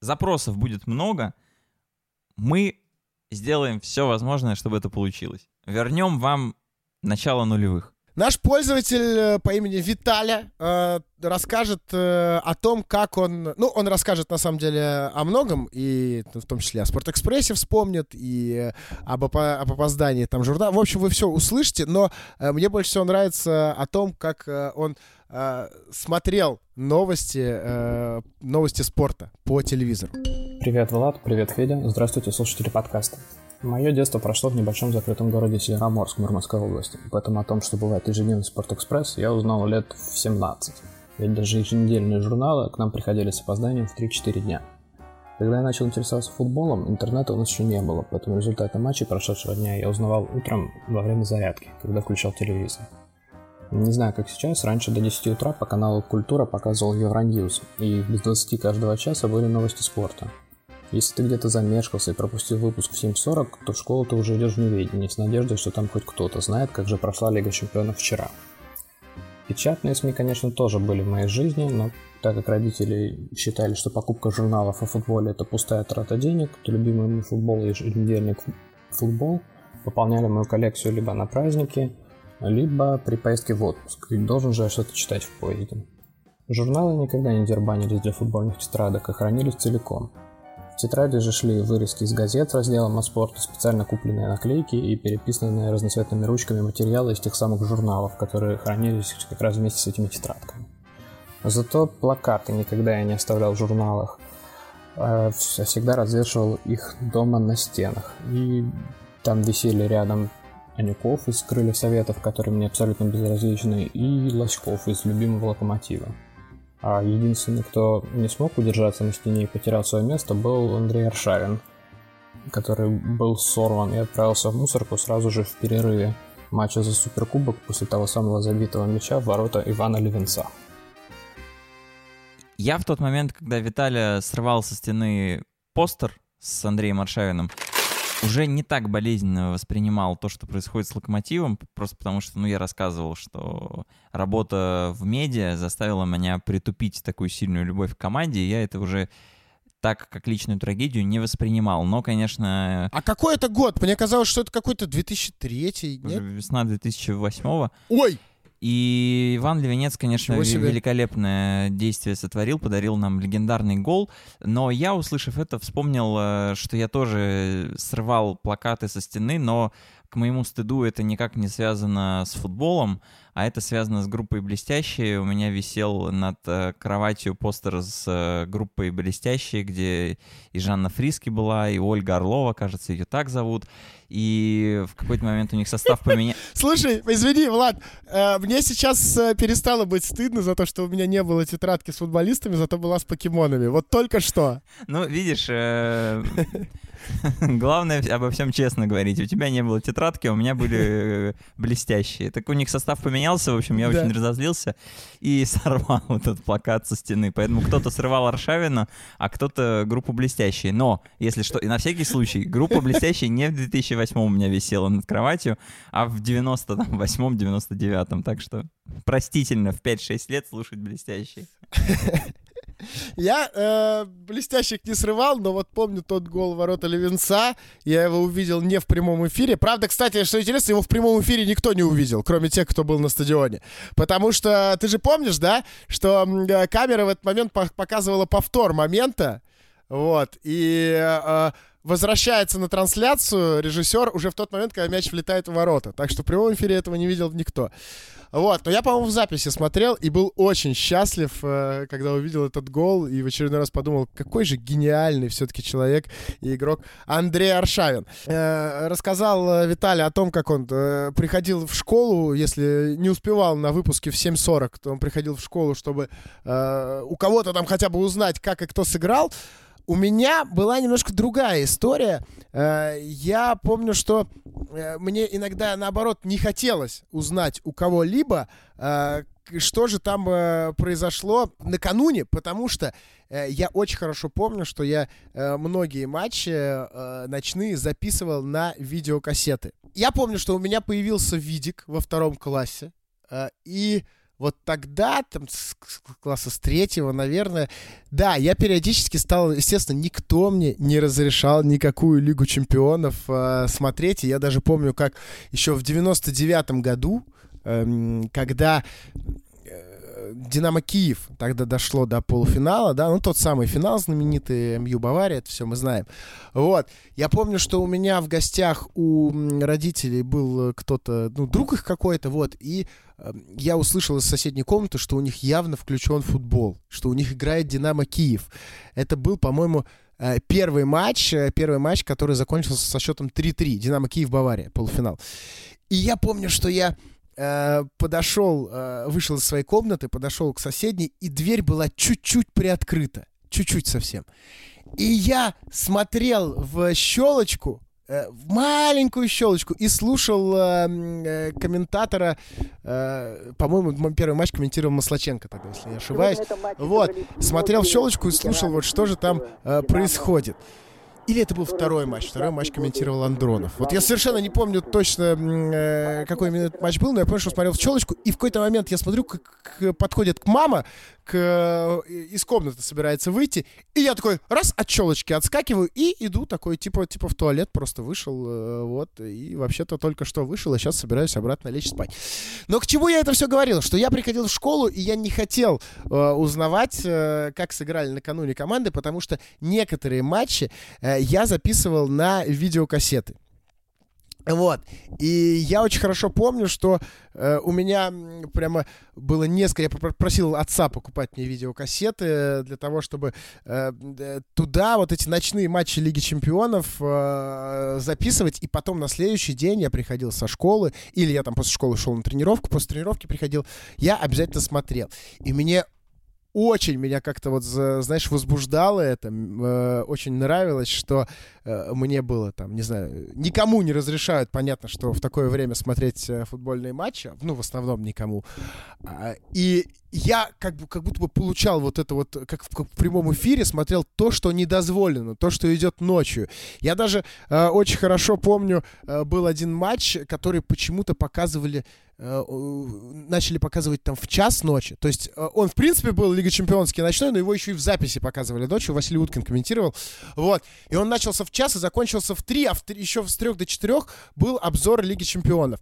[0.00, 1.34] запросов будет много,
[2.36, 2.79] мы
[3.30, 5.48] сделаем все возможное, чтобы это получилось.
[5.66, 6.54] Вернем вам
[7.02, 7.92] начало нулевых.
[8.16, 13.54] Наш пользователь э, по имени Виталя э, расскажет э, о том, как он...
[13.56, 18.08] Ну, он расскажет, на самом деле, о многом, и в том числе о Спортэкспрессе вспомнит,
[18.12, 18.72] и
[19.06, 20.72] об, об опоздании там журнала.
[20.72, 24.72] В общем, вы все услышите, но э, мне больше всего нравится о том, как э,
[24.74, 24.96] он
[25.28, 30.12] э, смотрел новости, э, новости спорта по телевизору.
[30.60, 31.80] Привет, Влад, привет, Федя.
[31.88, 33.16] Здравствуйте, слушатели подкаста.
[33.62, 38.06] Мое детство прошло в небольшом закрытом городе Североморск Мурманской области, поэтому о том, что бывает
[38.06, 40.74] ежедневный Спортэкспресс, я узнал лет в 17.
[41.16, 44.60] Ведь даже еженедельные журналы к нам приходили с опозданием в 3-4 дня.
[45.38, 49.54] Когда я начал интересоваться футболом, интернета у нас еще не было, поэтому результаты матчей прошедшего
[49.54, 52.82] дня я узнавал утром во время зарядки, когда включал телевизор.
[53.70, 58.20] Не знаю, как сейчас, раньше до 10 утра по каналу «Культура» показывал Евроньюз, и без
[58.20, 60.28] 20 каждого часа были новости спорта.
[60.92, 64.54] Если ты где-то замешкался и пропустил выпуск в 7.40, то в школу ты уже идешь
[64.54, 68.28] в неведении с надеждой, что там хоть кто-то знает, как же прошла Лига Чемпионов вчера.
[69.46, 71.90] Печатные СМИ, конечно, тоже были в моей жизни, но
[72.22, 77.08] так как родители считали, что покупка журналов о футболе это пустая трата денег, то любимый
[77.08, 78.38] мой футбол и еженедельник
[78.90, 79.40] футбол
[79.84, 81.96] пополняли мою коллекцию либо на праздники,
[82.40, 85.84] либо при поездке в отпуск, ведь должен же я что-то читать в поезде.
[86.48, 90.12] Журналы никогда не дербанились для футбольных тетрадок и хранились целиком–
[90.80, 95.70] тетради же шли вырезки из газет с разделом о спорте, специально купленные наклейки и переписанные
[95.70, 100.66] разноцветными ручками материалы из тех самых журналов, которые хранились как раз вместе с этими тетрадками.
[101.44, 104.18] Зато плакаты никогда я не оставлял в журналах.
[104.96, 108.12] Я всегда развешивал их дома на стенах.
[108.30, 108.64] И
[109.22, 110.30] там висели рядом
[110.76, 116.08] Анюков из «Крылья Советов», которые мне абсолютно безразличны, и Лоськов из «Любимого локомотива».
[116.82, 121.60] А единственный, кто не смог удержаться на стене и потерял свое место, был Андрей Аршавин,
[122.50, 126.14] который был сорван и отправился в мусорку сразу же в перерыве
[126.50, 130.46] матча за Суперкубок после того самого забитого мяча в ворота Ивана Левенца.
[132.56, 135.42] Я в тот момент, когда Виталия срывал со стены
[135.74, 137.50] постер с Андреем Аршавиным,
[138.22, 142.58] уже не так болезненно воспринимал то, что происходит с локомотивом, просто потому что, ну, я
[142.58, 148.62] рассказывал, что работа в медиа заставила меня притупить такую сильную любовь к команде, и я
[148.62, 149.08] это уже
[149.80, 151.84] так, как личную трагедию, не воспринимал.
[151.84, 152.88] Но, конечно...
[152.92, 153.80] А какой это год?
[153.80, 156.22] Мне казалось, что это какой-то 2003 нет?
[156.22, 158.18] Весна 2008 Ой!
[158.60, 164.10] И Иван Левенец, конечно, великолепное действие сотворил, подарил нам легендарный гол.
[164.40, 169.72] Но я, услышав это, вспомнил, э, что я тоже срывал плакаты со стены, но
[170.10, 173.00] к моему стыду это никак не связано с футболом,
[173.34, 175.20] а это связано с группой «Блестящие».
[175.20, 180.18] У меня висел над э, кроватью постер с э, группой «Блестящие», где
[180.52, 183.66] и Жанна Фриски была, и Ольга Орлова, кажется, ее так зовут.
[184.08, 186.40] И в какой-то момент у них состав поменялся.
[186.54, 191.22] Слушай, извини, Влад, э, мне сейчас перестало быть стыдно за то, что у меня не
[191.22, 193.68] было тетрадки с футболистами, зато была с покемонами.
[193.68, 194.62] Вот только что.
[194.86, 195.48] Ну, видишь,
[197.40, 199.20] Главное обо всем честно говорить.
[199.20, 202.30] У тебя не было тетрадки, а у меня были блестящие.
[202.30, 203.19] Так у них состав поменялся,
[203.54, 204.74] в общем, я очень разозлился
[205.20, 207.32] и сорвал этот плакат со стены.
[207.32, 210.72] Поэтому кто-то срывал Аршавина, а кто-то группу блестящие.
[210.72, 214.88] Но, если что, и на всякий случай, группа блестящие не в 2008 у меня висела
[214.88, 215.58] над кроватью,
[215.90, 218.22] а в 98-99.
[218.22, 218.64] Так что
[219.04, 221.46] простительно в 5-6 лет слушать блестящие.
[223.16, 227.54] Я э, блестящих не срывал, но вот помню тот гол ворота Левинца.
[227.84, 229.56] Я его увидел не в прямом эфире.
[229.56, 232.98] Правда, кстати, что интересно, его в прямом эфире никто не увидел, кроме тех, кто был
[232.98, 233.62] на стадионе.
[233.96, 239.42] Потому что ты же помнишь, да, что э, камера в этот момент показывала повтор момента.
[239.88, 240.38] Вот.
[240.42, 241.50] И э,
[241.82, 245.92] возвращается на трансляцию режиссер уже в тот момент, когда мяч влетает в ворота.
[245.92, 247.70] Так что в прямом эфире этого не видел никто.
[248.32, 252.68] Вот, но я, по-моему, в записи смотрел и был очень счастлив, э, когда увидел этот
[252.68, 256.06] гол и в очередной раз подумал, какой же гениальный все-таки человек
[256.40, 258.06] и игрок Андрей Аршавин.
[258.26, 263.72] Э, рассказал э, Виталий о том, как он приходил в школу, если не успевал на
[263.72, 266.08] выпуске в 7.40, то он приходил в школу, чтобы
[266.44, 269.32] у кого-то там хотя бы узнать, как и кто сыграл.
[269.90, 272.24] У меня была немножко другая история.
[272.52, 274.28] Я помню, что
[274.70, 279.22] Э, мне иногда, наоборот, не хотелось узнать у кого-либо, э,
[279.58, 282.94] что же там э, произошло накануне, потому что
[283.32, 289.70] я очень хорошо помню, что я многие матчи ночные записывал на видеокассеты.
[289.94, 292.92] Я помню, что у меня появился видик во втором классе,
[293.64, 294.04] и
[294.40, 295.76] вот тогда, там, с
[296.20, 297.68] класса с третьего, наверное,
[298.10, 304.24] да, я периодически стал, естественно, никто мне не разрешал никакую Лигу Чемпионов э, смотреть.
[304.24, 305.12] И я даже помню, как
[305.52, 307.22] еще в 99-м году,
[307.64, 308.82] э, когда
[310.34, 315.50] Динамо Киев тогда дошло до полуфинала, да, ну тот самый финал знаменитый МЮ Бавария, это
[315.50, 316.06] все мы знаем.
[316.54, 321.84] Вот, я помню, что у меня в гостях у родителей был кто-то, ну друг их
[321.84, 322.86] какой-то, вот, и
[323.18, 327.32] э, я услышал из соседней комнаты, что у них явно включен футбол, что у них
[327.32, 328.50] играет Динамо Киев.
[328.94, 329.84] Это был, по-моему,
[330.18, 333.78] э, первый матч, э, первый матч, который закончился со счетом 3-3.
[333.78, 335.18] Динамо Киев Бавария, полуфинал.
[335.88, 336.96] И я помню, что я
[337.36, 343.26] э, подошел, э, вышел из своей комнаты, подошел к соседней, и дверь была чуть-чуть приоткрыта.
[343.48, 344.24] Чуть-чуть совсем.
[344.96, 352.36] И я смотрел в щелочку, э, в маленькую щелочку, и слушал э, комментатора,
[352.82, 356.38] э, по-моему, первый матч комментировал Маслаченко тогда, если не ошибаюсь.
[356.78, 360.56] Вот, смотрел в щелочку и слушал, вот что же там э, происходит.
[361.26, 362.28] Или это был второй матч.
[362.28, 363.72] Второй матч комментировал Андронов.
[363.78, 367.50] Вот я совершенно не помню точно, э, какой именно матч был, но я помню, что
[367.50, 370.84] смотрел в челочку, и в какой-то момент я смотрю, как подходит к мама,
[371.30, 373.64] к, э, из комнаты собирается выйти,
[373.94, 378.02] и я такой раз от челочки отскакиваю и иду такой, типа, типа в туалет просто
[378.02, 382.10] вышел, э, вот, и вообще-то только что вышел, а сейчас собираюсь обратно лечь спать.
[382.66, 383.80] Но к чему я это все говорил?
[383.80, 388.54] Что я приходил в школу, и я не хотел э, узнавать, э, как сыграли накануне
[388.54, 390.70] команды, потому что некоторые матчи
[391.00, 393.36] э, я записывал на видеокассеты.
[394.46, 394.80] Вот.
[395.18, 396.98] И я очень хорошо помню, что
[397.34, 398.12] э, у меня
[398.52, 399.82] прямо было несколько...
[399.82, 403.34] Я попросил отца покупать мне видеокассеты для того, чтобы
[403.64, 408.58] э, туда вот эти ночные матчи Лиги Чемпионов э, записывать.
[408.62, 412.14] И потом на следующий день я приходил со школы, или я там после школы шел
[412.14, 413.66] на тренировку, после тренировки приходил,
[413.96, 415.10] я обязательно смотрел.
[415.44, 415.84] И мне
[416.52, 421.26] очень меня как-то вот, знаешь, возбуждало это, э, очень нравилось, что
[421.64, 426.28] э, мне было там, не знаю, никому не разрешают, понятно, что в такое время смотреть
[426.28, 428.44] э, футбольные матчи, ну, в основном никому.
[429.04, 432.88] А, и я как, бы, как будто бы получал вот это вот, как в, как
[432.88, 436.48] в прямом эфире, смотрел то, что не дозволено, то, что идет ночью.
[436.80, 441.84] Я даже э, очень хорошо помню, э, был один матч, который почему-то показывали
[442.20, 444.94] начали показывать там в час ночи.
[444.96, 447.80] То есть э, он, в принципе, был Лига Чемпионский ночной, но его еще и в
[447.80, 448.94] записи показывали ночью.
[448.94, 449.94] Василий Уткин комментировал.
[450.36, 450.62] Вот.
[450.90, 453.56] И он начался в час и закончился в три, а в 3, еще с трех
[453.56, 455.80] до четырех был обзор Лиги Чемпионов.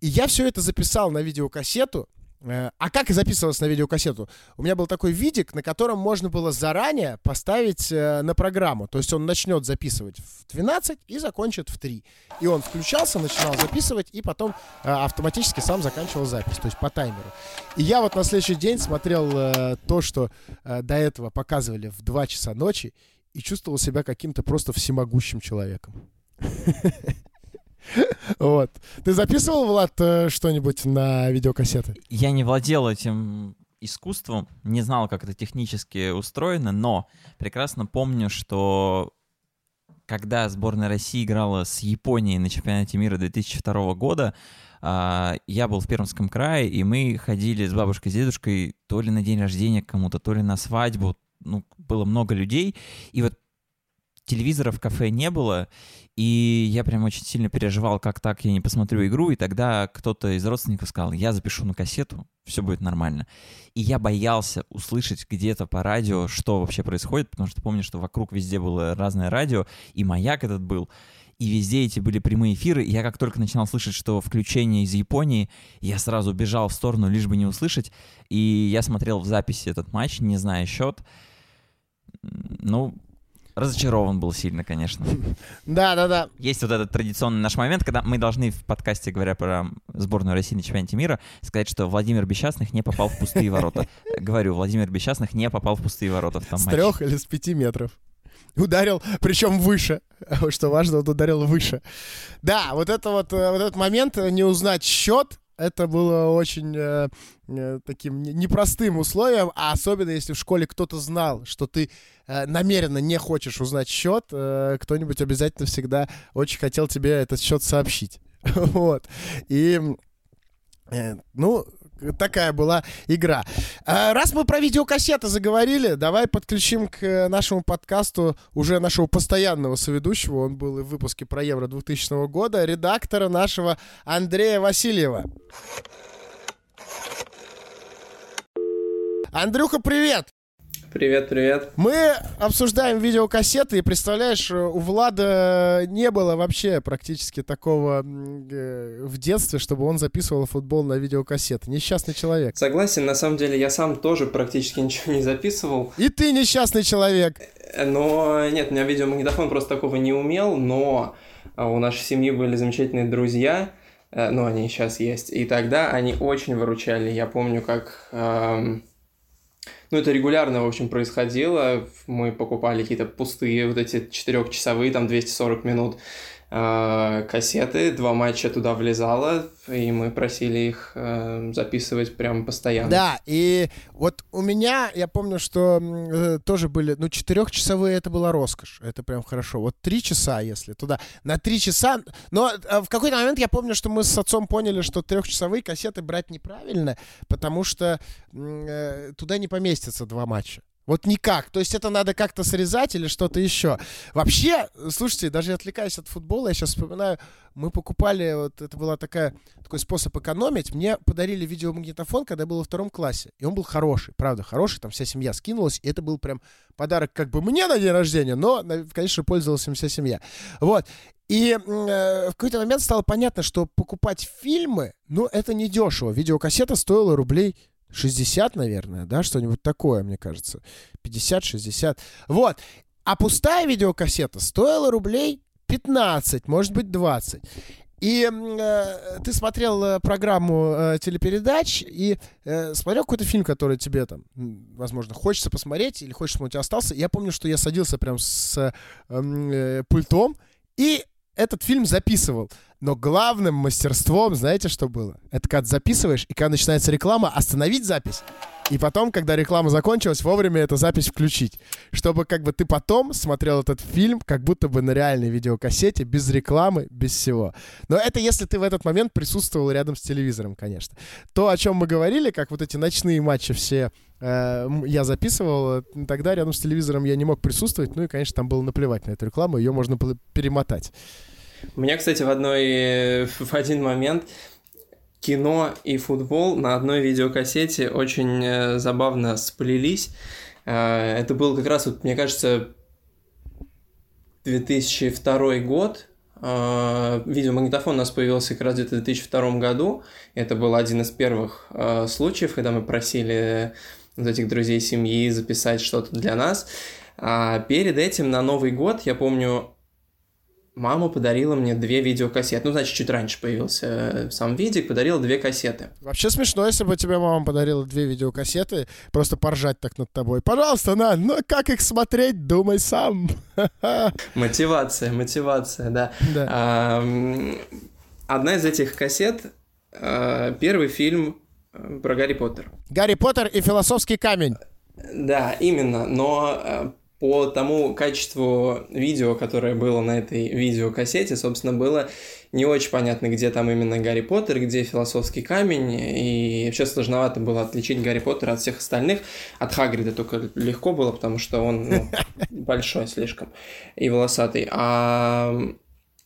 [0.00, 2.08] И я все это записал на видеокассету.
[2.42, 4.28] Э, а как записывалось на видеокассету?
[4.56, 8.88] У меня был такой видик, на котором можно было заранее поставить э, на программу.
[8.88, 12.04] То есть он начнет записывать в 12 и закончит в 3.
[12.40, 16.90] И он включался, начинал записывать, и потом э, автоматически сам заканчивал запись, то есть по
[16.90, 17.30] таймеру.
[17.76, 20.30] И я вот на следующий день смотрел то, что
[20.64, 22.94] до этого показывали в 2 часа ночи,
[23.32, 26.10] и чувствовал себя каким-то просто всемогущим человеком.
[28.38, 28.70] Вот.
[29.04, 31.94] Ты записывал, Влад, э, что-нибудь на видеокассеты?
[32.08, 39.12] Я не владел этим искусством, не знал, как это технически устроено, но прекрасно помню, что
[40.06, 44.34] когда сборная России играла с Японией на чемпионате мира 2002 года,
[44.82, 49.10] а, я был в Пермском крае, и мы ходили с бабушкой, с дедушкой то ли
[49.10, 51.16] на день рождения кому-то, то ли на свадьбу.
[51.42, 52.74] Ну, было много людей.
[53.12, 53.34] И вот
[54.30, 55.68] телевизора в кафе не было,
[56.16, 60.36] и я прям очень сильно переживал, как так я не посмотрю игру, и тогда кто-то
[60.36, 63.26] из родственников сказал, я запишу на кассету, все будет нормально.
[63.74, 68.32] И я боялся услышать где-то по радио, что вообще происходит, потому что помню, что вокруг
[68.32, 70.88] везде было разное радио, и маяк этот был,
[71.40, 72.84] и везде эти были прямые эфиры.
[72.84, 75.48] Я как только начинал слышать, что включение из Японии,
[75.80, 77.90] я сразу бежал в сторону, лишь бы не услышать.
[78.28, 81.00] И я смотрел в записи этот матч, не зная счет.
[82.22, 82.94] Ну,
[83.54, 85.06] Разочарован был сильно, конечно.
[85.66, 86.28] Да, да, да.
[86.38, 90.54] Есть вот этот традиционный наш момент, когда мы должны в подкасте, говоря про сборную России
[90.54, 93.86] на чемпионате мира, сказать, что Владимир Бесчастных не попал в пустые ворота.
[94.18, 97.54] Говорю, Владимир Бесчастных не попал в пустые ворота в том С трех или с пяти
[97.54, 97.98] метров.
[98.56, 100.00] Ударил, причем выше.
[100.50, 101.82] Что важно, он ударил выше.
[102.42, 106.74] Да, вот это вот, э, вот этот момент, э, не узнать счет, это было очень
[106.76, 107.08] э,
[107.84, 111.90] таким непростым условием, а особенно если в школе кто-то знал, что ты
[112.26, 117.62] э, намеренно не хочешь узнать счет, э, кто-нибудь обязательно всегда очень хотел тебе этот счет
[117.62, 118.20] сообщить.
[118.42, 119.08] вот.
[119.48, 119.80] И,
[120.90, 121.66] э, ну,
[122.18, 123.44] такая была игра.
[123.84, 129.76] А, раз мы про видеокассеты заговорили, давай подключим к э, нашему подкасту уже нашего постоянного
[129.76, 130.44] соведущего.
[130.44, 135.24] Он был и в выпуске про Евро 2000 года, редактора нашего Андрея Васильева.
[139.32, 140.26] Андрюха, привет!
[140.92, 141.70] Привет, привет.
[141.76, 141.94] Мы
[142.40, 149.84] обсуждаем видеокассеты, и представляешь, у Влада не было вообще практически такого э, в детстве, чтобы
[149.84, 151.70] он записывал футбол на видеокассеты.
[151.70, 152.56] Несчастный человек.
[152.56, 155.92] Согласен, на самом деле я сам тоже практически ничего не записывал.
[155.96, 157.36] И ты несчастный человек.
[157.72, 161.14] Э, но нет, у меня видеомагнитофон просто такого не умел, но
[161.54, 163.70] а, у нашей семьи были замечательные друзья,
[164.10, 167.10] э, ну, они сейчас есть, и тогда они очень выручали.
[167.10, 168.82] Я помню, как эм,
[169.90, 171.88] ну, это регулярно, в общем, происходило.
[172.06, 175.98] Мы покупали какие-то пустые вот эти четырехчасовые, там, 240 минут
[176.50, 182.90] э, кассеты, два матча туда влезало, и мы просили их э, записывать прям постоянно.
[182.90, 188.32] Да, и вот у меня, я помню, что э, тоже были, ну, четырехчасовые это была
[188.32, 189.60] роскошь, это прям хорошо.
[189.60, 193.74] Вот три часа, если туда, на три часа, но э, в какой-то момент я помню,
[193.74, 196.96] что мы с отцом поняли, что трехчасовые кассеты брать неправильно,
[197.28, 198.00] потому что
[198.32, 200.62] э, туда не поместится два матча.
[200.90, 201.50] Вот никак.
[201.50, 203.78] То есть это надо как-то срезать или что-то еще.
[204.12, 207.16] Вообще, слушайте, даже отвлекаясь от футбола, я сейчас вспоминаю,
[207.54, 209.32] мы покупали, вот это была такая,
[209.62, 210.74] такой способ экономить.
[210.74, 213.30] Мне подарили видеомагнитофон, когда я был во втором классе.
[213.38, 214.80] И он был хороший, правда, хороший.
[214.80, 215.78] Там вся семья скинулась.
[215.80, 216.42] И это был прям
[216.74, 220.20] подарок как бы мне на день рождения, но, конечно, пользовалась им вся семья.
[220.60, 220.86] Вот.
[221.28, 226.10] И э, в какой-то момент стало понятно, что покупать фильмы, ну, это не дешево.
[226.10, 227.54] Видеокассета стоила рублей
[227.92, 230.62] 60, наверное, да, что-нибудь такое, мне кажется.
[231.04, 231.98] 50-60.
[232.28, 232.58] Вот.
[233.04, 237.42] А пустая видеокассета стоила рублей 15, может быть, 20.
[238.00, 244.06] И э, ты смотрел э, программу э, телепередач и э, смотрел какой-то фильм, который тебе
[244.06, 246.94] там, возможно, хочется посмотреть или хочешь, чтобы он у тебя остался.
[246.94, 248.72] Я помню, что я садился прям с
[249.10, 250.34] эм, э, пультом
[250.78, 251.04] и
[251.36, 252.50] этот фильм записывал.
[252.80, 255.18] Но главным мастерством, знаете, что было?
[255.30, 258.22] Это когда записываешь, и когда начинается реклама, остановить запись.
[258.70, 261.58] И потом, когда реклама закончилась, вовремя эту запись включить.
[261.92, 266.30] Чтобы как бы ты потом смотрел этот фильм, как будто бы на реальной видеокассете, без
[266.30, 267.52] рекламы, без всего.
[267.88, 270.96] Но это если ты в этот момент присутствовал рядом с телевизором, конечно.
[271.32, 273.90] То, о чем мы говорили, как вот эти ночные матчи все
[274.20, 278.60] я записывал, тогда рядом с телевизором я не мог присутствовать, ну и, конечно, там было
[278.62, 280.92] наплевать на эту рекламу, ее можно было перемотать.
[281.76, 284.24] У меня, кстати, в одной в один момент
[285.20, 290.10] кино и футбол на одной видеокассете очень э, забавно сплелись.
[290.64, 292.68] Э, это был как раз, вот, мне кажется,
[294.44, 296.08] 2002 год.
[296.40, 300.02] Э, видеомагнитофон у нас появился как раз где-то в 2002 году.
[300.34, 301.70] Это был один из первых
[302.08, 303.74] случаев, когда мы просили
[304.20, 306.66] вот этих друзей семьи записать что-то для нас.
[307.16, 309.74] А перед этим на Новый год, я помню,
[310.74, 312.66] мама подарила мне две видеокассеты.
[312.66, 315.90] Ну, значит, чуть раньше появился э, сам видик, подарила две кассеты.
[316.00, 320.40] Вообще смешно, если бы тебе мама подарила две видеокассеты, просто поржать так над тобой.
[320.42, 323.28] Пожалуйста, на, ну как их смотреть, думай сам.
[324.34, 326.12] Мотивация, мотивация, да.
[326.34, 326.48] да.
[326.50, 327.04] А,
[328.26, 329.52] одна из этих кассет,
[329.92, 332.70] а, первый фильм э, про Гарри Поттер.
[332.88, 334.56] Гарри Поттер и философский камень.
[335.14, 342.08] Да, именно, но по тому качеству видео, которое было на этой видеокассете, собственно, было
[342.50, 347.60] не очень понятно, где там именно Гарри Поттер, где философский камень, и вообще сложновато было
[347.60, 349.20] отличить Гарри Поттера от всех остальных.
[349.58, 352.10] От Хагрида только легко было, потому что он ну,
[352.50, 353.52] большой слишком
[353.96, 354.66] и волосатый.
[354.70, 355.54] А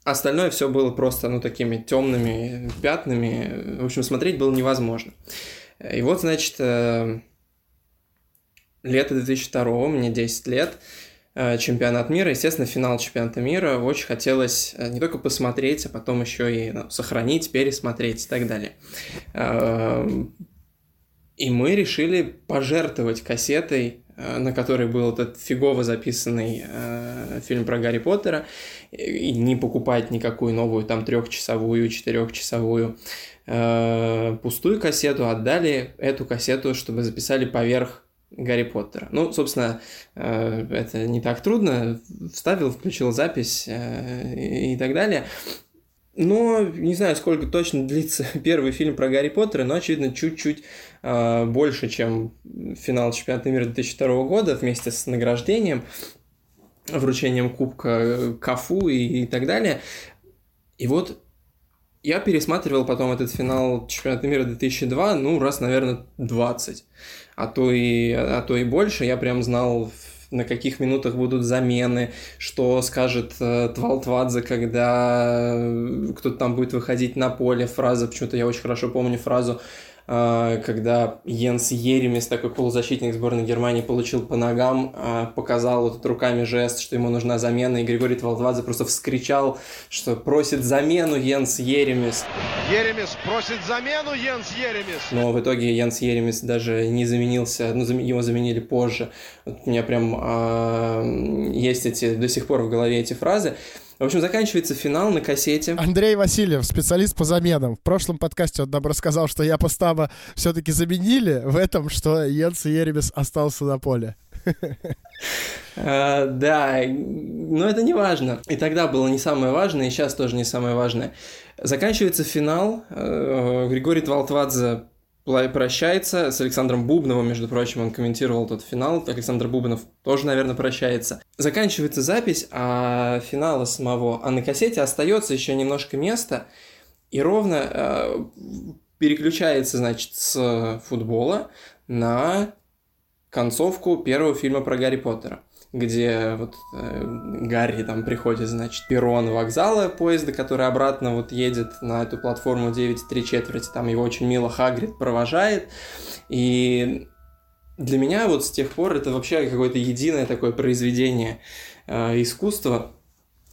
[0.04, 3.78] остальное все было просто, ну, такими темными пятнами.
[3.80, 5.12] В общем, смотреть было невозможно.
[5.92, 7.20] И вот, значит, э,
[8.82, 10.78] лето 2002, мне 10 лет,
[11.34, 13.78] э, чемпионат мира, естественно, финал чемпионата мира.
[13.78, 18.46] Очень хотелось э, не только посмотреть, а потом еще и ну, сохранить, пересмотреть и так
[18.46, 18.72] далее.
[21.36, 27.98] И мы решили пожертвовать кассетой, на которой был этот фигово записанный э, фильм про Гарри
[27.98, 28.46] Поттера,
[28.92, 32.96] и не покупать никакую новую, там, трехчасовую, четырехчасовую
[33.46, 39.08] э, пустую кассету, отдали эту кассету, чтобы записали поверх Гарри Поттера.
[39.10, 39.80] Ну, собственно,
[40.14, 42.00] э, это не так трудно.
[42.32, 45.24] Вставил, включил запись э, и так далее.
[46.16, 50.62] Но не знаю, сколько точно длится первый фильм про Гарри Поттера, но, очевидно, чуть-чуть
[51.02, 52.32] э, больше, чем
[52.76, 55.82] финал чемпионата мира 2002 года вместе с награждением,
[56.88, 59.80] вручением кубка Кафу и, и так далее.
[60.78, 61.20] И вот
[62.02, 66.84] я пересматривал потом этот финал чемпионата мира 2002, ну, раз, наверное, 20
[67.36, 69.04] а то и, а то и больше.
[69.04, 69.90] Я прям знал,
[70.30, 75.54] на каких минутах будут замены, что скажет э, Твалтвадзе, когда
[76.16, 77.66] кто-то там будет выходить на поле.
[77.66, 79.60] Фраза, почему-то я очень хорошо помню фразу
[80.06, 86.44] когда Йенс Еремис, такой полузащитник сборной Германии, получил по ногам, а, показал вот этот руками
[86.44, 92.26] жест, что ему нужна замена, и Григорий Твалдвадзе просто вскричал, что просит замену Йенс Еремис.
[92.70, 95.00] Еремис просит замену Йенс Еремис!
[95.10, 99.10] Но в итоге Йенс Еремис даже не заменился, ну, его заменили позже.
[99.44, 103.56] Вот у меня прям э, есть эти, до сих пор в голове эти фразы.
[103.98, 105.74] В общем, заканчивается финал на кассете.
[105.78, 107.76] Андрей Васильев, специалист по заменам.
[107.76, 112.64] В прошлом подкасте он нам рассказал, что я Постаба все-таки заменили в этом, что Йенс
[112.64, 114.16] Еремес остался на поле.
[115.76, 118.40] Uh, да, но это не важно.
[118.48, 121.14] И тогда было не самое важное, и сейчас тоже не самое важное.
[121.60, 122.84] Заканчивается финал.
[122.90, 124.84] Uh, Григорий Твалтвадзе
[125.24, 129.04] прощается с Александром Бубновым, между прочим, он комментировал тот финал.
[129.06, 131.22] Александр Бубнов тоже, наверное, прощается.
[131.38, 136.46] Заканчивается запись, а финала самого, а на кассете остается еще немножко места,
[137.10, 138.24] и ровно э,
[138.98, 141.50] переключается, значит, с футбола
[141.86, 142.54] на
[143.30, 145.43] концовку первого фильма про Гарри Поттера
[145.74, 147.02] где вот э,
[147.42, 153.08] Гарри там приходит, значит, перрон вокзала поезда, который обратно вот едет на эту платформу 9
[153.08, 155.68] 3 четверти, там его очень мило Хагрид провожает,
[156.28, 157.08] и
[157.76, 161.40] для меня вот с тех пор это вообще какое-то единое такое произведение
[161.88, 162.92] э, искусства,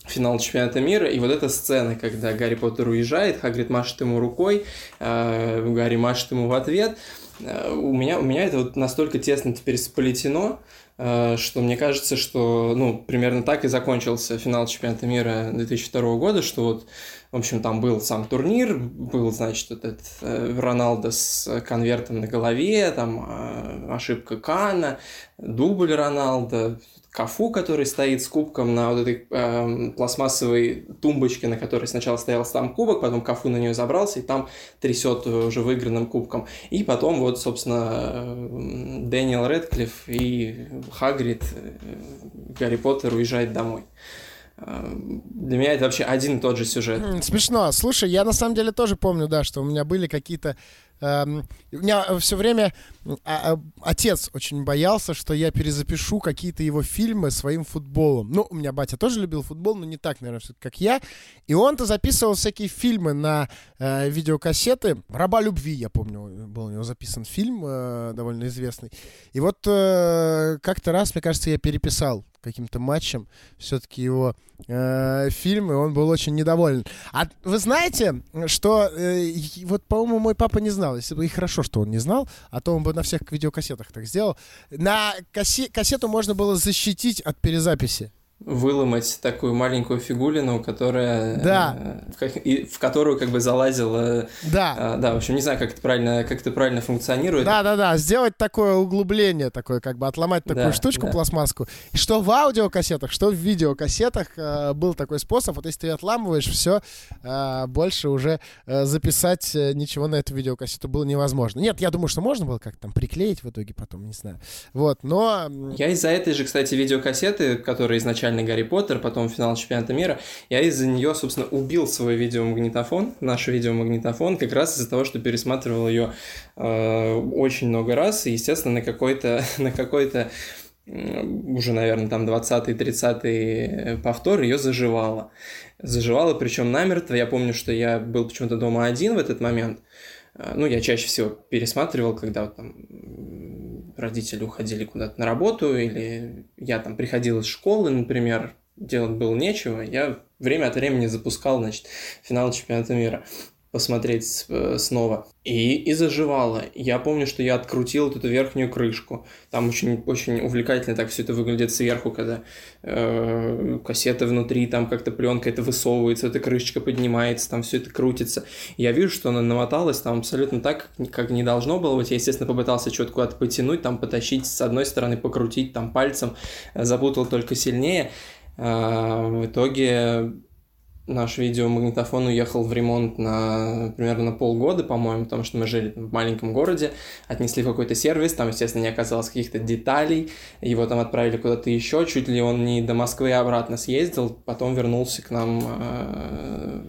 [0.05, 4.65] финал чемпионата мира, и вот эта сцена, когда Гарри Поттер уезжает, Хагрид машет ему рукой,
[4.99, 6.99] э, Гарри машет ему в ответ,
[7.39, 10.59] э, у меня, у меня это вот настолько тесно теперь сплетено,
[11.01, 16.63] что мне кажется, что, ну, примерно так и закончился финал чемпионата мира 2002 года, что
[16.63, 16.87] вот,
[17.31, 22.91] в общем, там был сам турнир, был, значит, этот э, Роналдо с конвертом на голове,
[22.91, 24.99] там э, ошибка Кана,
[25.39, 26.79] дубль Роналдо,
[27.12, 32.45] Кафу, который стоит с кубком на вот этой э, пластмассовой тумбочке, на которой сначала стоял
[32.45, 34.47] сам кубок, потом Кафу на нее забрался и там
[34.80, 36.47] трясет уже выигранным кубком.
[36.70, 38.34] И потом вот, собственно,
[39.09, 41.74] Дэниел Редклифф и Хагрид, э,
[42.57, 43.84] Гарри Поттер уезжает домой.
[44.55, 47.26] Э, для меня это вообще один и тот же сюжет.
[47.26, 47.74] Смешно.
[47.74, 50.57] Слушай, я на самом деле тоже помню, да, что у меня были какие-то Эм,
[51.01, 52.73] у меня все время
[53.23, 58.31] а, а, отец очень боялся, что я перезапишу какие-то его фильмы своим футболом.
[58.31, 61.01] Ну, у меня батя тоже любил футбол, но не так, наверное, как я.
[61.47, 63.49] И он-то записывал всякие фильмы на
[63.79, 65.01] э, видеокассеты.
[65.09, 68.91] «Раба любви», я помню, был у него записан фильм э, довольно известный.
[69.33, 73.27] И вот э, как-то раз, мне кажется, я переписал каким-то матчем
[73.57, 74.35] все-таки его
[74.67, 76.83] э, фильм, и он был очень недоволен.
[77.13, 79.31] А вы знаете, что э,
[79.65, 82.61] вот, по-моему, мой папа не знал, если бы и хорошо, что он не знал, а
[82.61, 84.37] то он бы на всех видеокассетах так сделал.
[84.69, 88.11] На кассе- кассету можно было защитить от перезаписи
[88.45, 92.01] выломать такую маленькую фигулину, которая да.
[92.19, 94.27] э, в, в которую как бы залазила.
[94.43, 94.95] Да.
[94.95, 97.45] Э, да, в общем, не знаю, как это правильно, как это правильно функционирует.
[97.45, 97.97] Да, да, да.
[97.97, 101.11] Сделать такое углубление, такое, как бы отломать такую да, штучку да.
[101.11, 101.67] пластмасску.
[101.91, 105.55] И что в аудиокассетах, что в видеокассетах э, был такой способ.
[105.55, 106.81] Вот если ты отламываешь все,
[107.23, 111.59] э, больше уже э, записать э, ничего на эту видеокассету было невозможно.
[111.59, 114.39] Нет, я думаю, что можно было как-то там приклеить в итоге потом, не знаю.
[114.73, 115.47] Вот, но.
[115.77, 120.19] Я из-за этой же, кстати, видеокассеты, которые изначально изначально Гарри Поттер, потом финал чемпионата мира,
[120.49, 125.88] я из-за нее, собственно, убил свой видеомагнитофон, наш видеомагнитофон, как раз из-за того, что пересматривал
[125.88, 126.13] ее
[126.55, 130.29] э, очень много раз, и, естественно, на какой-то, на какой-то
[130.88, 135.32] уже, наверное, там 20-30 повтор ее заживало.
[135.77, 137.13] Заживало, причем намертво.
[137.13, 139.79] Я помню, что я был почему-то дома один в этот момент.
[140.36, 142.75] Э, ну, я чаще всего пересматривал, когда там
[144.01, 149.81] родители уходили куда-то на работу, или я там приходил из школы, например, делать было нечего,
[149.81, 151.87] я время от времени запускал, значит,
[152.23, 153.23] финал чемпионата мира
[153.72, 155.28] посмотреть э, снова.
[155.43, 156.63] И, и заживало.
[156.76, 159.26] Я помню, что я открутил вот эту верхнюю крышку.
[159.49, 162.43] Там очень, очень увлекательно так все это выглядит сверху, когда
[162.84, 168.43] э, кассета внутри, там как-то пленка это высовывается, эта крышечка поднимается, там все это крутится.
[168.76, 172.11] Я вижу, что она намоталась там абсолютно так, как не должно было быть.
[172.11, 176.36] Я, естественно, попытался что-то куда-то потянуть, там потащить с одной стороны, покрутить там пальцем,
[176.76, 178.11] запутал только сильнее.
[178.57, 180.34] Э, в итоге
[181.14, 186.12] наш видеомагнитофон уехал в ремонт на примерно на полгода, по-моему, потому что мы жили в
[186.12, 186.91] маленьком городе,
[187.28, 190.32] отнесли в какой-то сервис, там, естественно, не оказалось каких-то деталей,
[190.62, 194.76] его там отправили куда-то еще, чуть ли он не до Москвы и обратно съездил, потом
[194.76, 196.82] вернулся к нам э,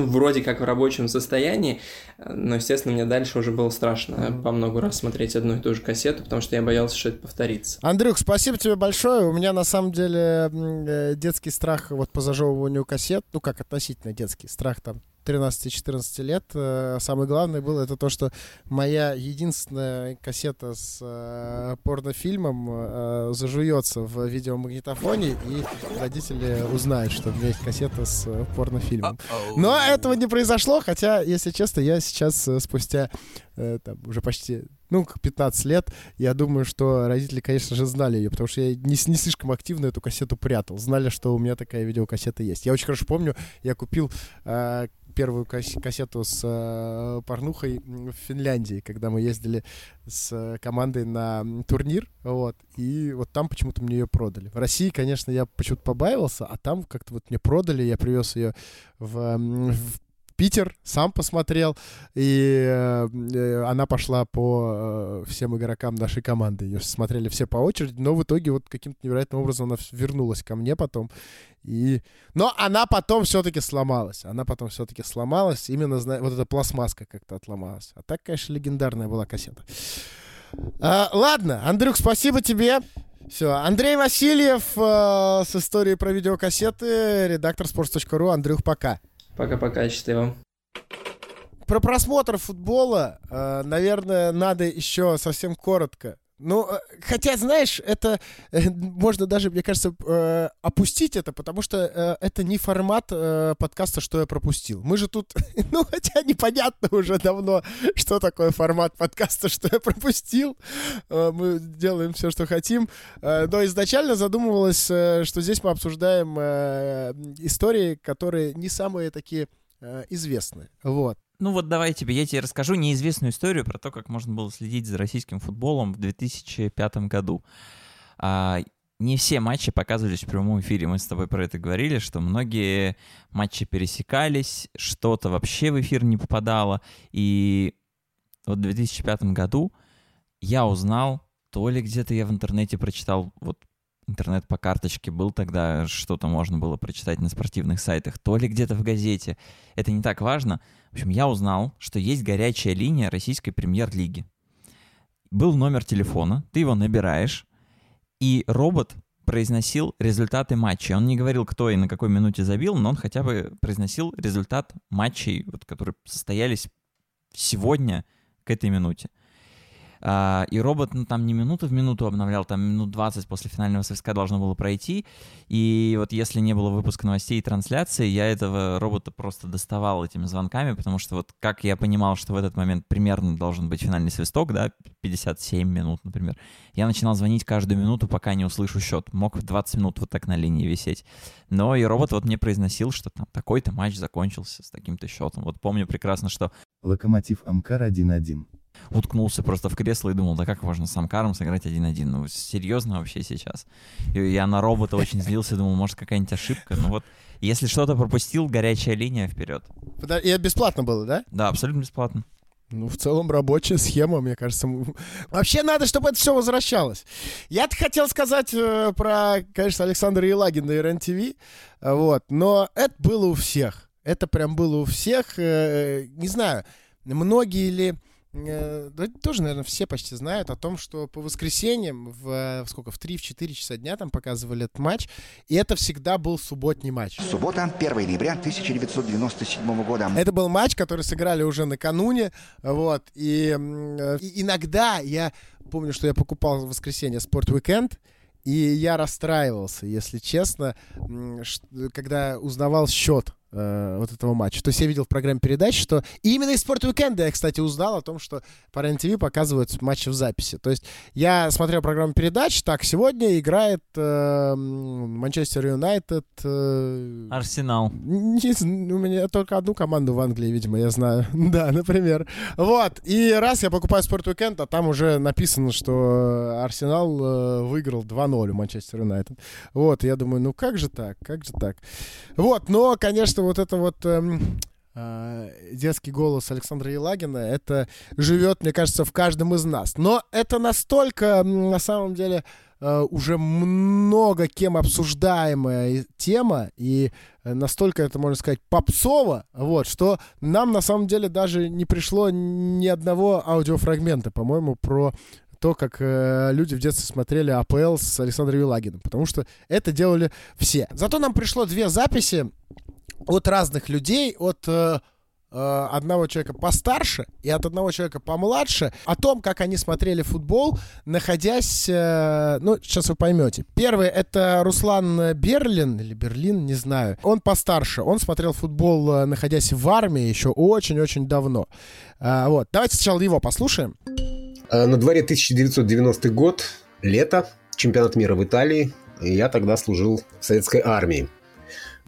[0.00, 1.80] ну, вроде как в рабочем состоянии,
[2.18, 5.82] но, естественно, мне дальше уже было страшно по много раз смотреть одну и ту же
[5.82, 7.78] кассету, потому что я боялся, что это повторится.
[7.82, 9.26] Андрюх, спасибо тебе большое.
[9.26, 14.12] У меня, на самом деле, э, детский страх вот по зажевыванию кассет, ну, как относительно
[14.12, 16.44] детский страх там 13-14 лет.
[16.54, 18.30] Э, самое главное было это то, что
[18.66, 27.32] моя единственная кассета с э, порнофильмом э, зажуется в видеомагнитофоне, и родители узнают, что у
[27.32, 29.18] меня есть кассета с порнофильмом.
[29.56, 33.10] Но этого не произошло, хотя, если честно, я сейчас э, спустя
[33.56, 38.48] там, уже почти ну, 15 лет, я думаю, что родители, конечно же, знали ее, потому
[38.48, 40.78] что я не, не слишком активно эту кассету прятал.
[40.78, 42.66] Знали, что у меня такая видеокассета есть.
[42.66, 44.10] Я очень хорошо помню, я купил
[44.44, 49.64] э, первую кассету с э, порнухой в Финляндии, когда мы ездили
[50.06, 54.48] с командой на турнир, вот, и вот там почему-то мне ее продали.
[54.48, 58.54] В России, конечно, я почему-то побаивался, а там как-то вот мне продали, я привез ее
[58.98, 60.00] в, в
[60.40, 61.76] Питер, сам посмотрел,
[62.14, 66.64] и э, она пошла по э, всем игрокам нашей команды.
[66.64, 70.56] Ее смотрели все по очереди, но в итоге вот каким-то невероятным образом она вернулась ко
[70.56, 71.10] мне потом.
[71.62, 72.00] И...
[72.32, 74.24] Но она потом все-таки сломалась.
[74.24, 75.68] Она потом все-таки сломалась.
[75.68, 77.92] Именно вот эта пластмасска как-то отломалась.
[77.94, 79.62] А так, конечно, легендарная была кассета.
[80.80, 82.78] А, ладно, Андрюк, спасибо тебе.
[83.28, 88.32] Все, Андрей Васильев э, с историей про видеокассеты, редактор sports.ru.
[88.32, 89.00] Андрюх, пока.
[89.40, 90.34] Пока-пока, счастливо.
[91.66, 98.18] Про просмотр футбола, э, наверное, надо еще совсем коротко Ну, э, хотя, знаешь, это
[98.50, 103.08] э, можно даже, мне кажется, э, опустить это, потому что это не формат
[103.58, 104.82] подкаста, что я пропустил.
[104.82, 105.34] Мы же тут,
[105.70, 107.62] ну, хотя непонятно уже давно,
[107.94, 110.56] что такое формат подкаста, что я пропустил.
[111.08, 112.88] Мы делаем все, что хотим.
[113.20, 116.38] Но изначально задумывалось, что здесь мы обсуждаем
[117.44, 119.48] истории, которые не самые такие
[120.08, 120.70] известные.
[120.82, 121.18] Вот.
[121.40, 124.86] Ну вот давай тебе, я тебе расскажу неизвестную историю про то, как можно было следить
[124.86, 127.42] за российским футболом в 2005 году.
[128.18, 128.60] А,
[128.98, 130.86] не все матчи показывались в прямом эфире.
[130.86, 132.94] Мы с тобой про это говорили, что многие
[133.30, 136.82] матчи пересекались, что-то вообще в эфир не попадало.
[137.10, 137.74] И
[138.46, 139.72] вот в 2005 году
[140.42, 143.58] я узнал, то ли где-то я в интернете прочитал, вот
[144.10, 148.74] интернет по карточке был тогда, что-то можно было прочитать на спортивных сайтах, то ли где-то
[148.74, 149.36] в газете.
[149.76, 150.60] Это не так важно.
[150.90, 154.24] В общем, я узнал, что есть горячая линия российской премьер-лиги.
[155.30, 157.46] Был номер телефона, ты его набираешь,
[158.20, 158.94] и робот
[159.24, 160.94] произносил результаты матчей.
[160.94, 164.72] Он не говорил, кто и на какой минуте забил, но он хотя бы произносил результат
[164.90, 166.68] матчей, вот, которые состоялись
[167.32, 168.04] сегодня
[168.44, 169.08] к этой минуте.
[170.02, 173.82] А, и робот, ну, там не минуту в минуту обновлял, там минут 20 после финального
[173.82, 175.04] свистка должно было пройти.
[175.48, 180.24] И вот если не было выпуска новостей и трансляции, я этого робота просто доставал этими
[180.24, 184.10] звонками, потому что вот как я понимал, что в этот момент примерно должен быть финальный
[184.10, 184.70] свисток, да,
[185.02, 186.36] 57 минут, например,
[186.74, 189.12] я начинал звонить каждую минуту, пока не услышу счет.
[189.12, 191.04] Мог в 20 минут вот так на линии висеть.
[191.48, 195.44] Но и робот вот мне произносил, что там такой-то матч закончился с таким-то счетом.
[195.44, 196.52] Вот помню прекрасно, что...
[196.82, 198.44] Локомотив Амкар 1-1
[198.90, 202.10] уткнулся просто в кресло и думал, да как можно с Амкаром сыграть один-один?
[202.10, 203.66] Ну, серьезно вообще сейчас?
[204.14, 206.76] И я на робота очень злился, думал, может, какая-нибудь ошибка.
[206.76, 207.04] Ну вот,
[207.40, 209.64] если что-то пропустил, горячая линия вперед.
[210.22, 211.24] И это бесплатно было, да?
[211.30, 212.24] Да, абсолютно бесплатно.
[212.72, 214.68] Ну, в целом рабочая схема, мне кажется.
[215.30, 217.04] Вообще надо, чтобы это все возвращалось.
[217.48, 221.36] Я-то хотел сказать э, про, конечно, Александра Елагина на РЕН-ТВ,
[221.80, 223.90] вот, но это было у всех.
[224.04, 225.36] Это прям было у всех.
[225.36, 226.64] Э, не знаю,
[227.04, 227.94] многие ли
[228.32, 232.90] Э, да, тоже, наверное, все почти знают о том, что по воскресеньям в, в сколько,
[232.90, 235.08] в 3-4 часа дня там показывали этот матч,
[235.48, 237.18] и это всегда был субботний матч.
[237.20, 240.10] Суббота, 1 ноября 1997 года.
[240.16, 242.30] Это был матч, который сыграли уже накануне,
[242.62, 243.48] вот, и,
[244.20, 245.32] и иногда я
[245.70, 247.98] помню, что я покупал в воскресенье Спорт Weekend,
[248.44, 250.76] и я расстраивался, если честно,
[251.92, 254.62] когда узнавал счет э, вот этого матча.
[254.62, 257.60] То есть я видел в программе передач, что и именно из спорт уикенда я, кстати,
[257.60, 258.42] узнал о том, что
[258.72, 260.58] по РЕН-ТВ показывают матчи в записи.
[260.58, 260.84] То есть
[261.14, 266.26] я смотрел программу передач, так, сегодня играет э, Манчестер Юнайтед...
[266.44, 267.90] Э, Арсенал.
[267.92, 271.26] Не, у меня только одну команду в Англии, видимо, я знаю.
[271.32, 272.26] да, например.
[272.56, 273.00] Вот.
[273.04, 278.50] И раз я покупаю спорт уикенд, а там уже написано, что Арсенал э, выиграл 2-0
[278.50, 279.38] у Манчестер Юнайтед.
[279.74, 281.76] Вот, я думаю, ну как же так, как же так.
[282.36, 284.58] Вот, но, конечно, что вот это вот эм,
[284.94, 287.88] э, детский голос Александра Елагина, это
[288.18, 289.96] живет, мне кажется, в каждом из нас.
[289.96, 292.44] Но это настолько, на самом деле,
[292.80, 297.12] э, уже много кем обсуждаемая тема, и
[297.44, 302.88] настолько это, можно сказать, попсово, вот, что нам, на самом деле, даже не пришло ни
[302.88, 305.14] одного аудиофрагмента, по-моему, про
[305.60, 310.30] то, как э, люди в детстве смотрели АПЛ с Александром Елагиным, потому что это делали
[310.56, 310.88] все.
[310.92, 312.50] Зато нам пришло две записи
[313.26, 314.98] от разных людей, от э,
[315.52, 320.78] э, одного человека постарше и от одного человека помладше о том, как они смотрели футбол,
[321.04, 323.64] находясь, э, ну, сейчас вы поймете.
[323.74, 327.18] Первый это Руслан Берлин или Берлин, не знаю.
[327.22, 331.66] Он постарше, он смотрел футбол, находясь в армии еще очень-очень давно.
[332.20, 333.96] Вот, давайте сначала его послушаем.
[334.70, 336.64] На дворе 1990 год,
[337.02, 338.92] лето, чемпионат мира в Италии.
[339.20, 341.28] И я тогда служил в советской армии.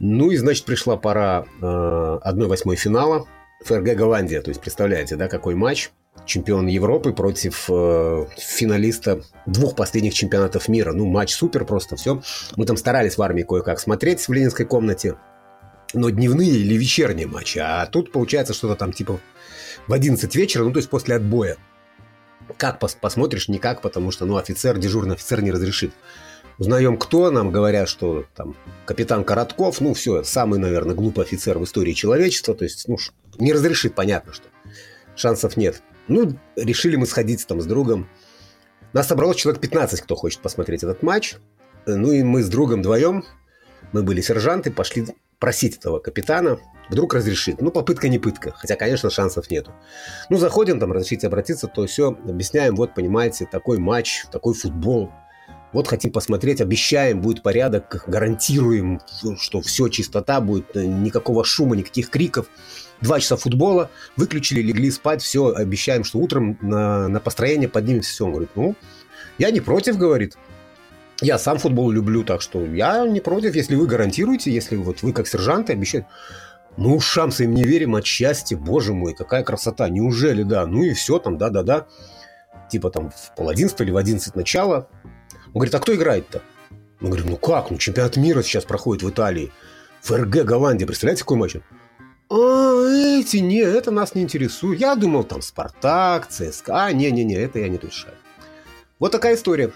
[0.03, 3.29] Ну и, значит, пришла пора э, 1-8 финала.
[3.65, 4.43] ФРГ Голландия.
[4.43, 5.91] То есть, представляете, да, какой матч.
[6.27, 10.93] Чемпион Европы против э, финалиста двух последних чемпионатов мира.
[10.93, 12.21] Ну, матч супер просто, все.
[12.57, 15.15] Мы там старались в армии кое-как смотреть в ленинской комнате.
[15.95, 17.59] Но дневные или вечерние матчи.
[17.59, 19.21] А тут получается что-то там типа
[19.87, 21.59] в 11 вечера, ну, то есть после отбоя.
[22.57, 25.93] Как пос посмотришь, никак, потому что, ну, офицер, дежурный офицер не разрешит.
[26.63, 28.55] Узнаем, кто, нам говорят, что там
[28.85, 32.99] капитан Коротков, ну все, самый, наверное, глупый офицер в истории человечества, то есть, ну,
[33.41, 34.45] не разрешит, понятно, что
[35.17, 35.83] шансов нет.
[36.07, 38.09] Ну, решили мы сходить там с другом.
[38.93, 41.35] Нас собралось человек 15, кто хочет посмотреть этот матч.
[41.85, 43.25] Ну и мы с другом вдвоем,
[43.91, 45.07] мы были сержанты, пошли
[45.41, 47.61] просить этого капитана, вдруг разрешит.
[47.61, 49.73] Ну, попытка не пытка, хотя, конечно, шансов нету.
[50.31, 55.11] Ну, заходим, там, разрешите обратиться, то все, объясняем, вот, понимаете, такой матч, такой футбол,
[55.73, 59.01] вот хотим посмотреть, обещаем, будет порядок, гарантируем,
[59.39, 62.47] что все, чистота будет, никакого шума, никаких криков.
[63.01, 68.25] Два часа футбола, выключили, легли спать, все, обещаем, что утром на, на построение поднимемся, все.
[68.27, 68.77] Он говорит, ну,
[69.39, 70.37] я не против, говорит.
[71.21, 75.13] Я сам футбол люблю, так что я не против, если вы гарантируете, если вот вы
[75.13, 76.07] как сержанты обещаете.
[76.77, 80.67] Ну, ушам своим не верим от счастья, боже мой, какая красота, неужели, да?
[80.67, 81.87] Ну и все там, да-да-да.
[82.71, 84.89] Типа там в пол одиннадцатого или в одиннадцать начала.
[85.55, 86.43] Он говорит, а кто играет-то?
[87.01, 89.53] Мы говорим, ну как, ну чемпионат мира сейчас проходит в Италии.
[90.03, 91.57] ФРГ, Голландия, представляете, какой матч?
[92.31, 94.81] А, эти, не, это нас не интересует.
[94.81, 96.91] Я думал, там Спартак, ЦСКА.
[96.93, 98.15] Не-не-не, это я не решаю.
[98.99, 99.73] Вот такая история.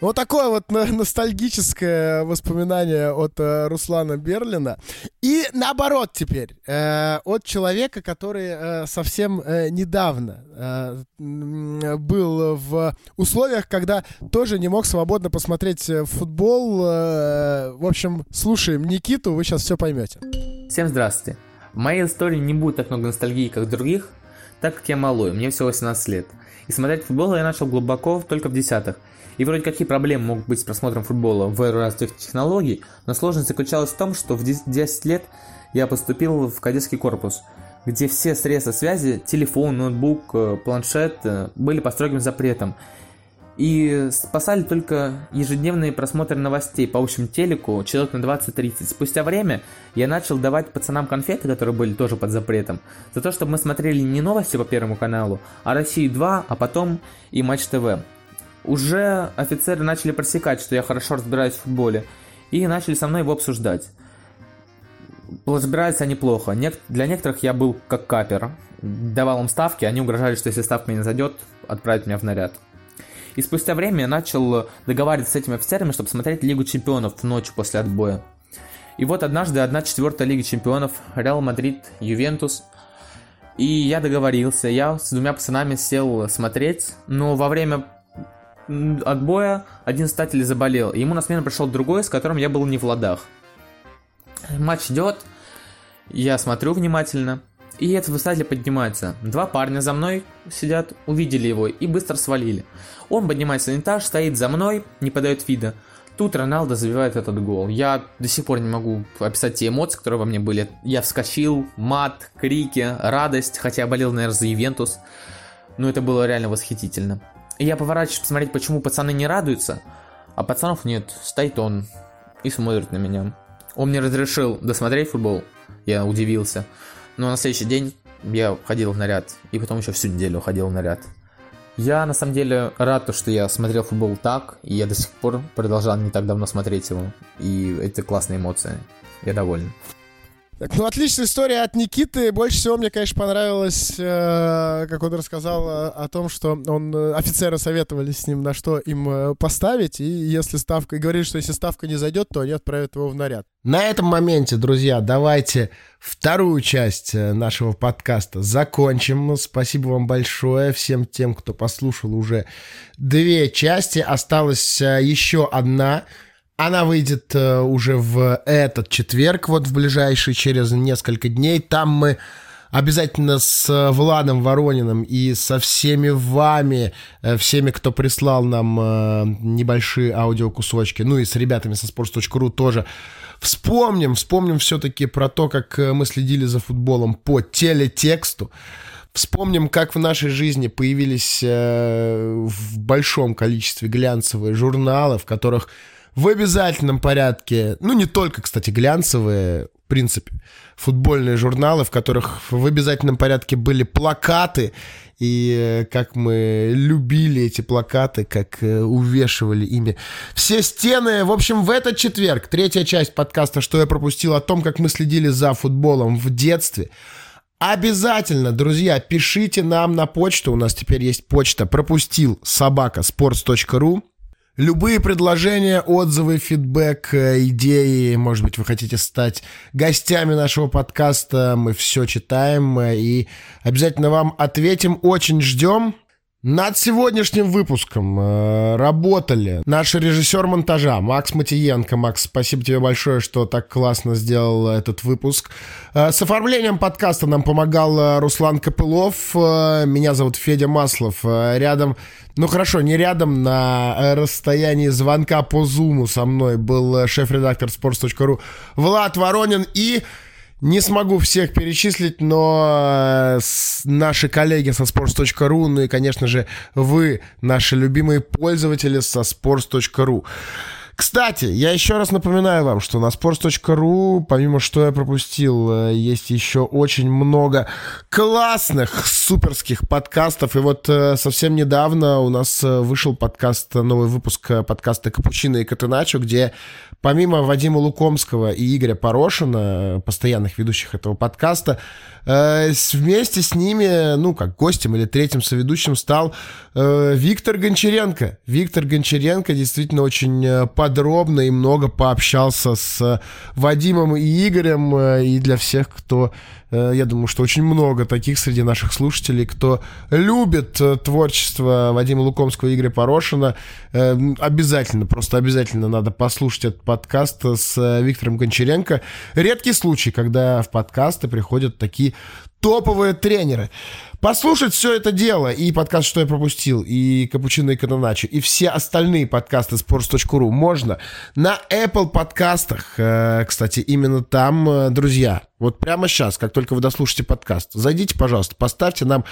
[0.00, 4.78] Вот такое вот ностальгическое воспоминание от э, Руслана Берлина.
[5.22, 10.44] И наоборот теперь, э, от человека, который э, совсем недавно
[11.18, 16.78] был в условиях, когда тоже не мог свободно посмотреть футбол.
[16.78, 20.20] В общем, слушаем Никиту, вы сейчас все поймете.
[20.68, 21.38] Всем здравствуйте.
[21.72, 24.08] В моей истории не будет так много ностальгии, как других,
[24.60, 26.26] так как я малой, мне всего 18 лет.
[26.68, 28.96] И смотреть футбол я начал глубоко только в десятых.
[29.38, 33.48] И вроде какие проблемы могут быть с просмотром футбола в эру развитых технологий, но сложность
[33.48, 35.24] заключалась в том, что в 10 лет
[35.72, 37.42] я поступил в кадетский корпус,
[37.84, 42.74] где все средства связи, телефон, ноутбук, э, планшет э, были под строгим запретом.
[43.56, 48.84] И спасали только ежедневные просмотры новостей по общему телеку, человек на 20-30.
[48.84, 49.62] Спустя время
[49.94, 52.80] я начал давать пацанам конфеты, которые были тоже под запретом,
[53.14, 57.00] за то, чтобы мы смотрели не новости по Первому каналу, а Россию 2, а потом
[57.30, 58.02] и Матч ТВ
[58.66, 62.04] уже офицеры начали просекать, что я хорошо разбираюсь в футболе,
[62.50, 63.88] и начали со мной его обсуждать.
[65.44, 66.56] Разбирались они плохо.
[66.88, 68.52] Для некоторых я был как капер.
[68.82, 71.34] Давал им ставки, они угрожали, что если ставка не зайдет,
[71.66, 72.52] отправят меня в наряд.
[73.34, 77.80] И спустя время я начал договариваться с этими офицерами, чтобы смотреть Лигу Чемпионов ночью после
[77.80, 78.22] отбоя.
[78.98, 82.64] И вот однажды одна четвертая Лига Чемпионов, Реал Мадрид, Ювентус.
[83.58, 87.84] И я договорился, я с двумя пацанами сел смотреть, но во время
[88.68, 92.78] отбоя один воспитатель заболел, и ему на смену пришел другой, с которым я был не
[92.78, 93.20] в ладах.
[94.58, 95.16] Матч идет,
[96.10, 97.40] я смотрю внимательно,
[97.78, 99.16] и этот воспитатель поднимается.
[99.22, 102.64] Два парня за мной сидят, увидели его и быстро свалили.
[103.08, 105.74] Он поднимается на этаж, стоит за мной, не подает вида.
[106.16, 107.68] Тут Роналдо забивает этот гол.
[107.68, 110.70] Я до сих пор не могу описать те эмоции, которые во мне были.
[110.82, 114.98] Я вскочил, мат, крики, радость, хотя я болел, наверное, за Ивентус.
[115.76, 117.20] Но это было реально восхитительно.
[117.58, 119.80] И я поворачиваюсь посмотреть, почему пацаны не радуются,
[120.34, 121.14] а пацанов нет.
[121.22, 121.86] Стоит он
[122.42, 123.36] и смотрит на меня.
[123.74, 125.42] Он мне разрешил досмотреть футбол.
[125.86, 126.64] Я удивился.
[127.16, 129.34] Но на следующий день я ходил в наряд.
[129.52, 131.00] И потом еще всю неделю ходил в наряд.
[131.76, 135.42] Я на самом деле рад, что я смотрел футбол так, и я до сих пор
[135.54, 137.12] продолжал не так давно смотреть его.
[137.38, 138.78] И это классные эмоции.
[139.22, 139.72] Я доволен.
[140.58, 142.32] Так, ну, отличная история от Никиты.
[142.32, 147.12] Больше всего мне, конечно, понравилось, э, как он рассказал о, о том, что он э,
[147.12, 150.00] офицеры советовали с ним, на что им э, поставить.
[150.00, 150.96] И если ставка...
[150.96, 153.44] И говорили, что если ставка не зайдет, то они отправят его в наряд.
[153.64, 159.36] На этом моменте, друзья, давайте вторую часть э, нашего подкаста закончим.
[159.36, 162.46] Спасибо вам большое всем тем, кто послушал уже
[162.96, 163.98] две части.
[163.98, 166.04] Осталась э, еще одна—
[166.56, 171.60] она выйдет э, уже в этот четверг, вот в ближайший, через несколько дней.
[171.60, 172.18] Там мы
[172.70, 176.92] обязательно с Владом Ворониным и со всеми вами,
[177.22, 182.86] э, всеми, кто прислал нам э, небольшие аудиокусочки, ну и с ребятами со sports.ru тоже
[183.40, 188.50] вспомним, вспомним все-таки про то, как э, мы следили за футболом по телетексту.
[189.12, 195.68] Вспомним, как в нашей жизни появились э, в большом количестве глянцевые журналы, в которых
[196.16, 200.32] в обязательном порядке, ну не только, кстати, глянцевые, в принципе,
[200.74, 204.72] футбольные журналы, в которых в обязательном порядке были плакаты,
[205.18, 209.96] и э, как мы любили эти плакаты, как э, увешивали ими
[210.34, 211.24] все стены.
[211.24, 214.88] В общем, в этот четверг, третья часть подкаста «Что я пропустил» о том, как мы
[214.88, 216.90] следили за футболом в детстве.
[217.58, 220.52] Обязательно, друзья, пишите нам на почту.
[220.52, 224.02] У нас теперь есть почта пропустил собака sports.ru.
[224.56, 229.42] Любые предложения, отзывы, фидбэк, э, идеи, может быть, вы хотите стать
[229.74, 233.28] гостями нашего подкаста, мы все читаем э, и
[233.62, 235.94] обязательно вам ответим, очень ждем.
[236.42, 241.96] Над сегодняшним выпуском э, работали наш режиссер монтажа Макс Матиенко.
[241.96, 245.50] Макс, спасибо тебе большое, что так классно сделал этот выпуск.
[245.92, 249.34] Э, с оформлением подкаста нам помогал э, Руслан Копылов.
[249.34, 251.24] Э, меня зовут Федя Маслов.
[251.24, 251.96] Э, рядом,
[252.36, 257.68] ну хорошо, не рядом, на э, расстоянии звонка по зуму со мной был э, шеф-редактор
[257.68, 258.40] sports.ru
[258.76, 260.02] Влад Воронин и...
[260.62, 263.40] Не смогу всех перечислить, но э,
[263.84, 270.24] наши коллеги со sports.ru, ну и, конечно же, вы, наши любимые пользователи со sports.ru.
[270.96, 276.30] Кстати, я еще раз напоминаю вам, что на sports.ru, помимо что я пропустил, э, есть
[276.30, 277.68] еще очень много
[278.08, 280.56] классных, суперских подкастов.
[280.56, 286.18] И вот э, совсем недавно у нас вышел подкаст, новый выпуск подкаста «Капучино и Катеначо»,
[286.18, 286.54] где
[287.06, 291.78] помимо Вадима Лукомского и Игоря Порошина, постоянных ведущих этого подкаста,
[292.24, 296.34] э, вместе с ними, ну, как гостем или третьим соведущим стал
[296.74, 298.38] э, Виктор Гончаренко.
[298.48, 303.20] Виктор Гончаренко действительно очень э, подробно и много пообщался с
[303.54, 304.98] Вадимом и Игорем.
[304.98, 306.32] И для всех, кто
[306.72, 309.80] я думаю, что очень много таких среди наших слушателей, кто
[310.10, 313.54] любит творчество Вадима Лукомского и Игоря Порошина.
[313.92, 316.95] Обязательно, просто обязательно надо послушать этот подкаст
[317.56, 319.02] с Виктором Гончаренко.
[319.34, 322.14] Редкий случай, когда в подкасты приходят такие
[322.66, 323.70] топовые тренеры.
[324.20, 328.70] Послушать все это дело, и подкаст «Что я пропустил», и «Капучино и Каноначо», и все
[328.70, 330.98] остальные подкасты sports.ru можно
[331.36, 332.94] на Apple подкастах.
[332.96, 338.18] Э, кстати, именно там, э, друзья, вот прямо сейчас, как только вы дослушаете подкаст, зайдите,
[338.18, 339.24] пожалуйста, поставьте нам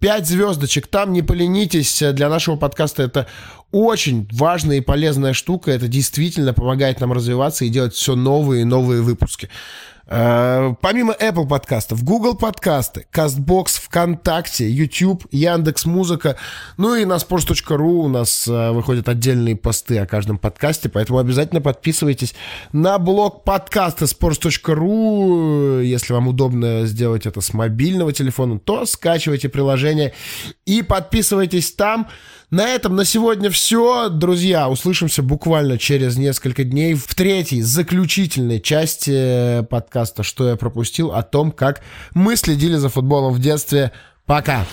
[0.00, 2.02] 5 звездочек там, не поленитесь.
[2.12, 3.28] Для нашего подкаста это
[3.72, 5.70] очень важная и полезная штука.
[5.70, 9.48] Это действительно помогает нам развиваться и делать все новые и новые выпуски.
[10.06, 16.36] Э, помимо Apple подкастов, Google подкасты, CastBox, ВКонтакте, YouTube, Яндекс Музыка,
[16.76, 21.62] ну и на sports.ru у нас э, выходят отдельные посты о каждом подкасте, поэтому обязательно
[21.62, 22.34] подписывайтесь
[22.72, 25.82] на блог подкаста sports.ru.
[25.82, 30.12] Если вам удобно сделать это с мобильного телефона, то скачивайте приложение
[30.66, 32.08] и подписывайтесь там.
[32.54, 34.08] На этом на сегодня все.
[34.08, 41.24] Друзья, услышимся буквально через несколько дней в третьей, заключительной части подкаста «Что я пропустил» о
[41.24, 41.82] том, как
[42.14, 43.90] мы следили за футболом в детстве.
[44.24, 44.64] Пока!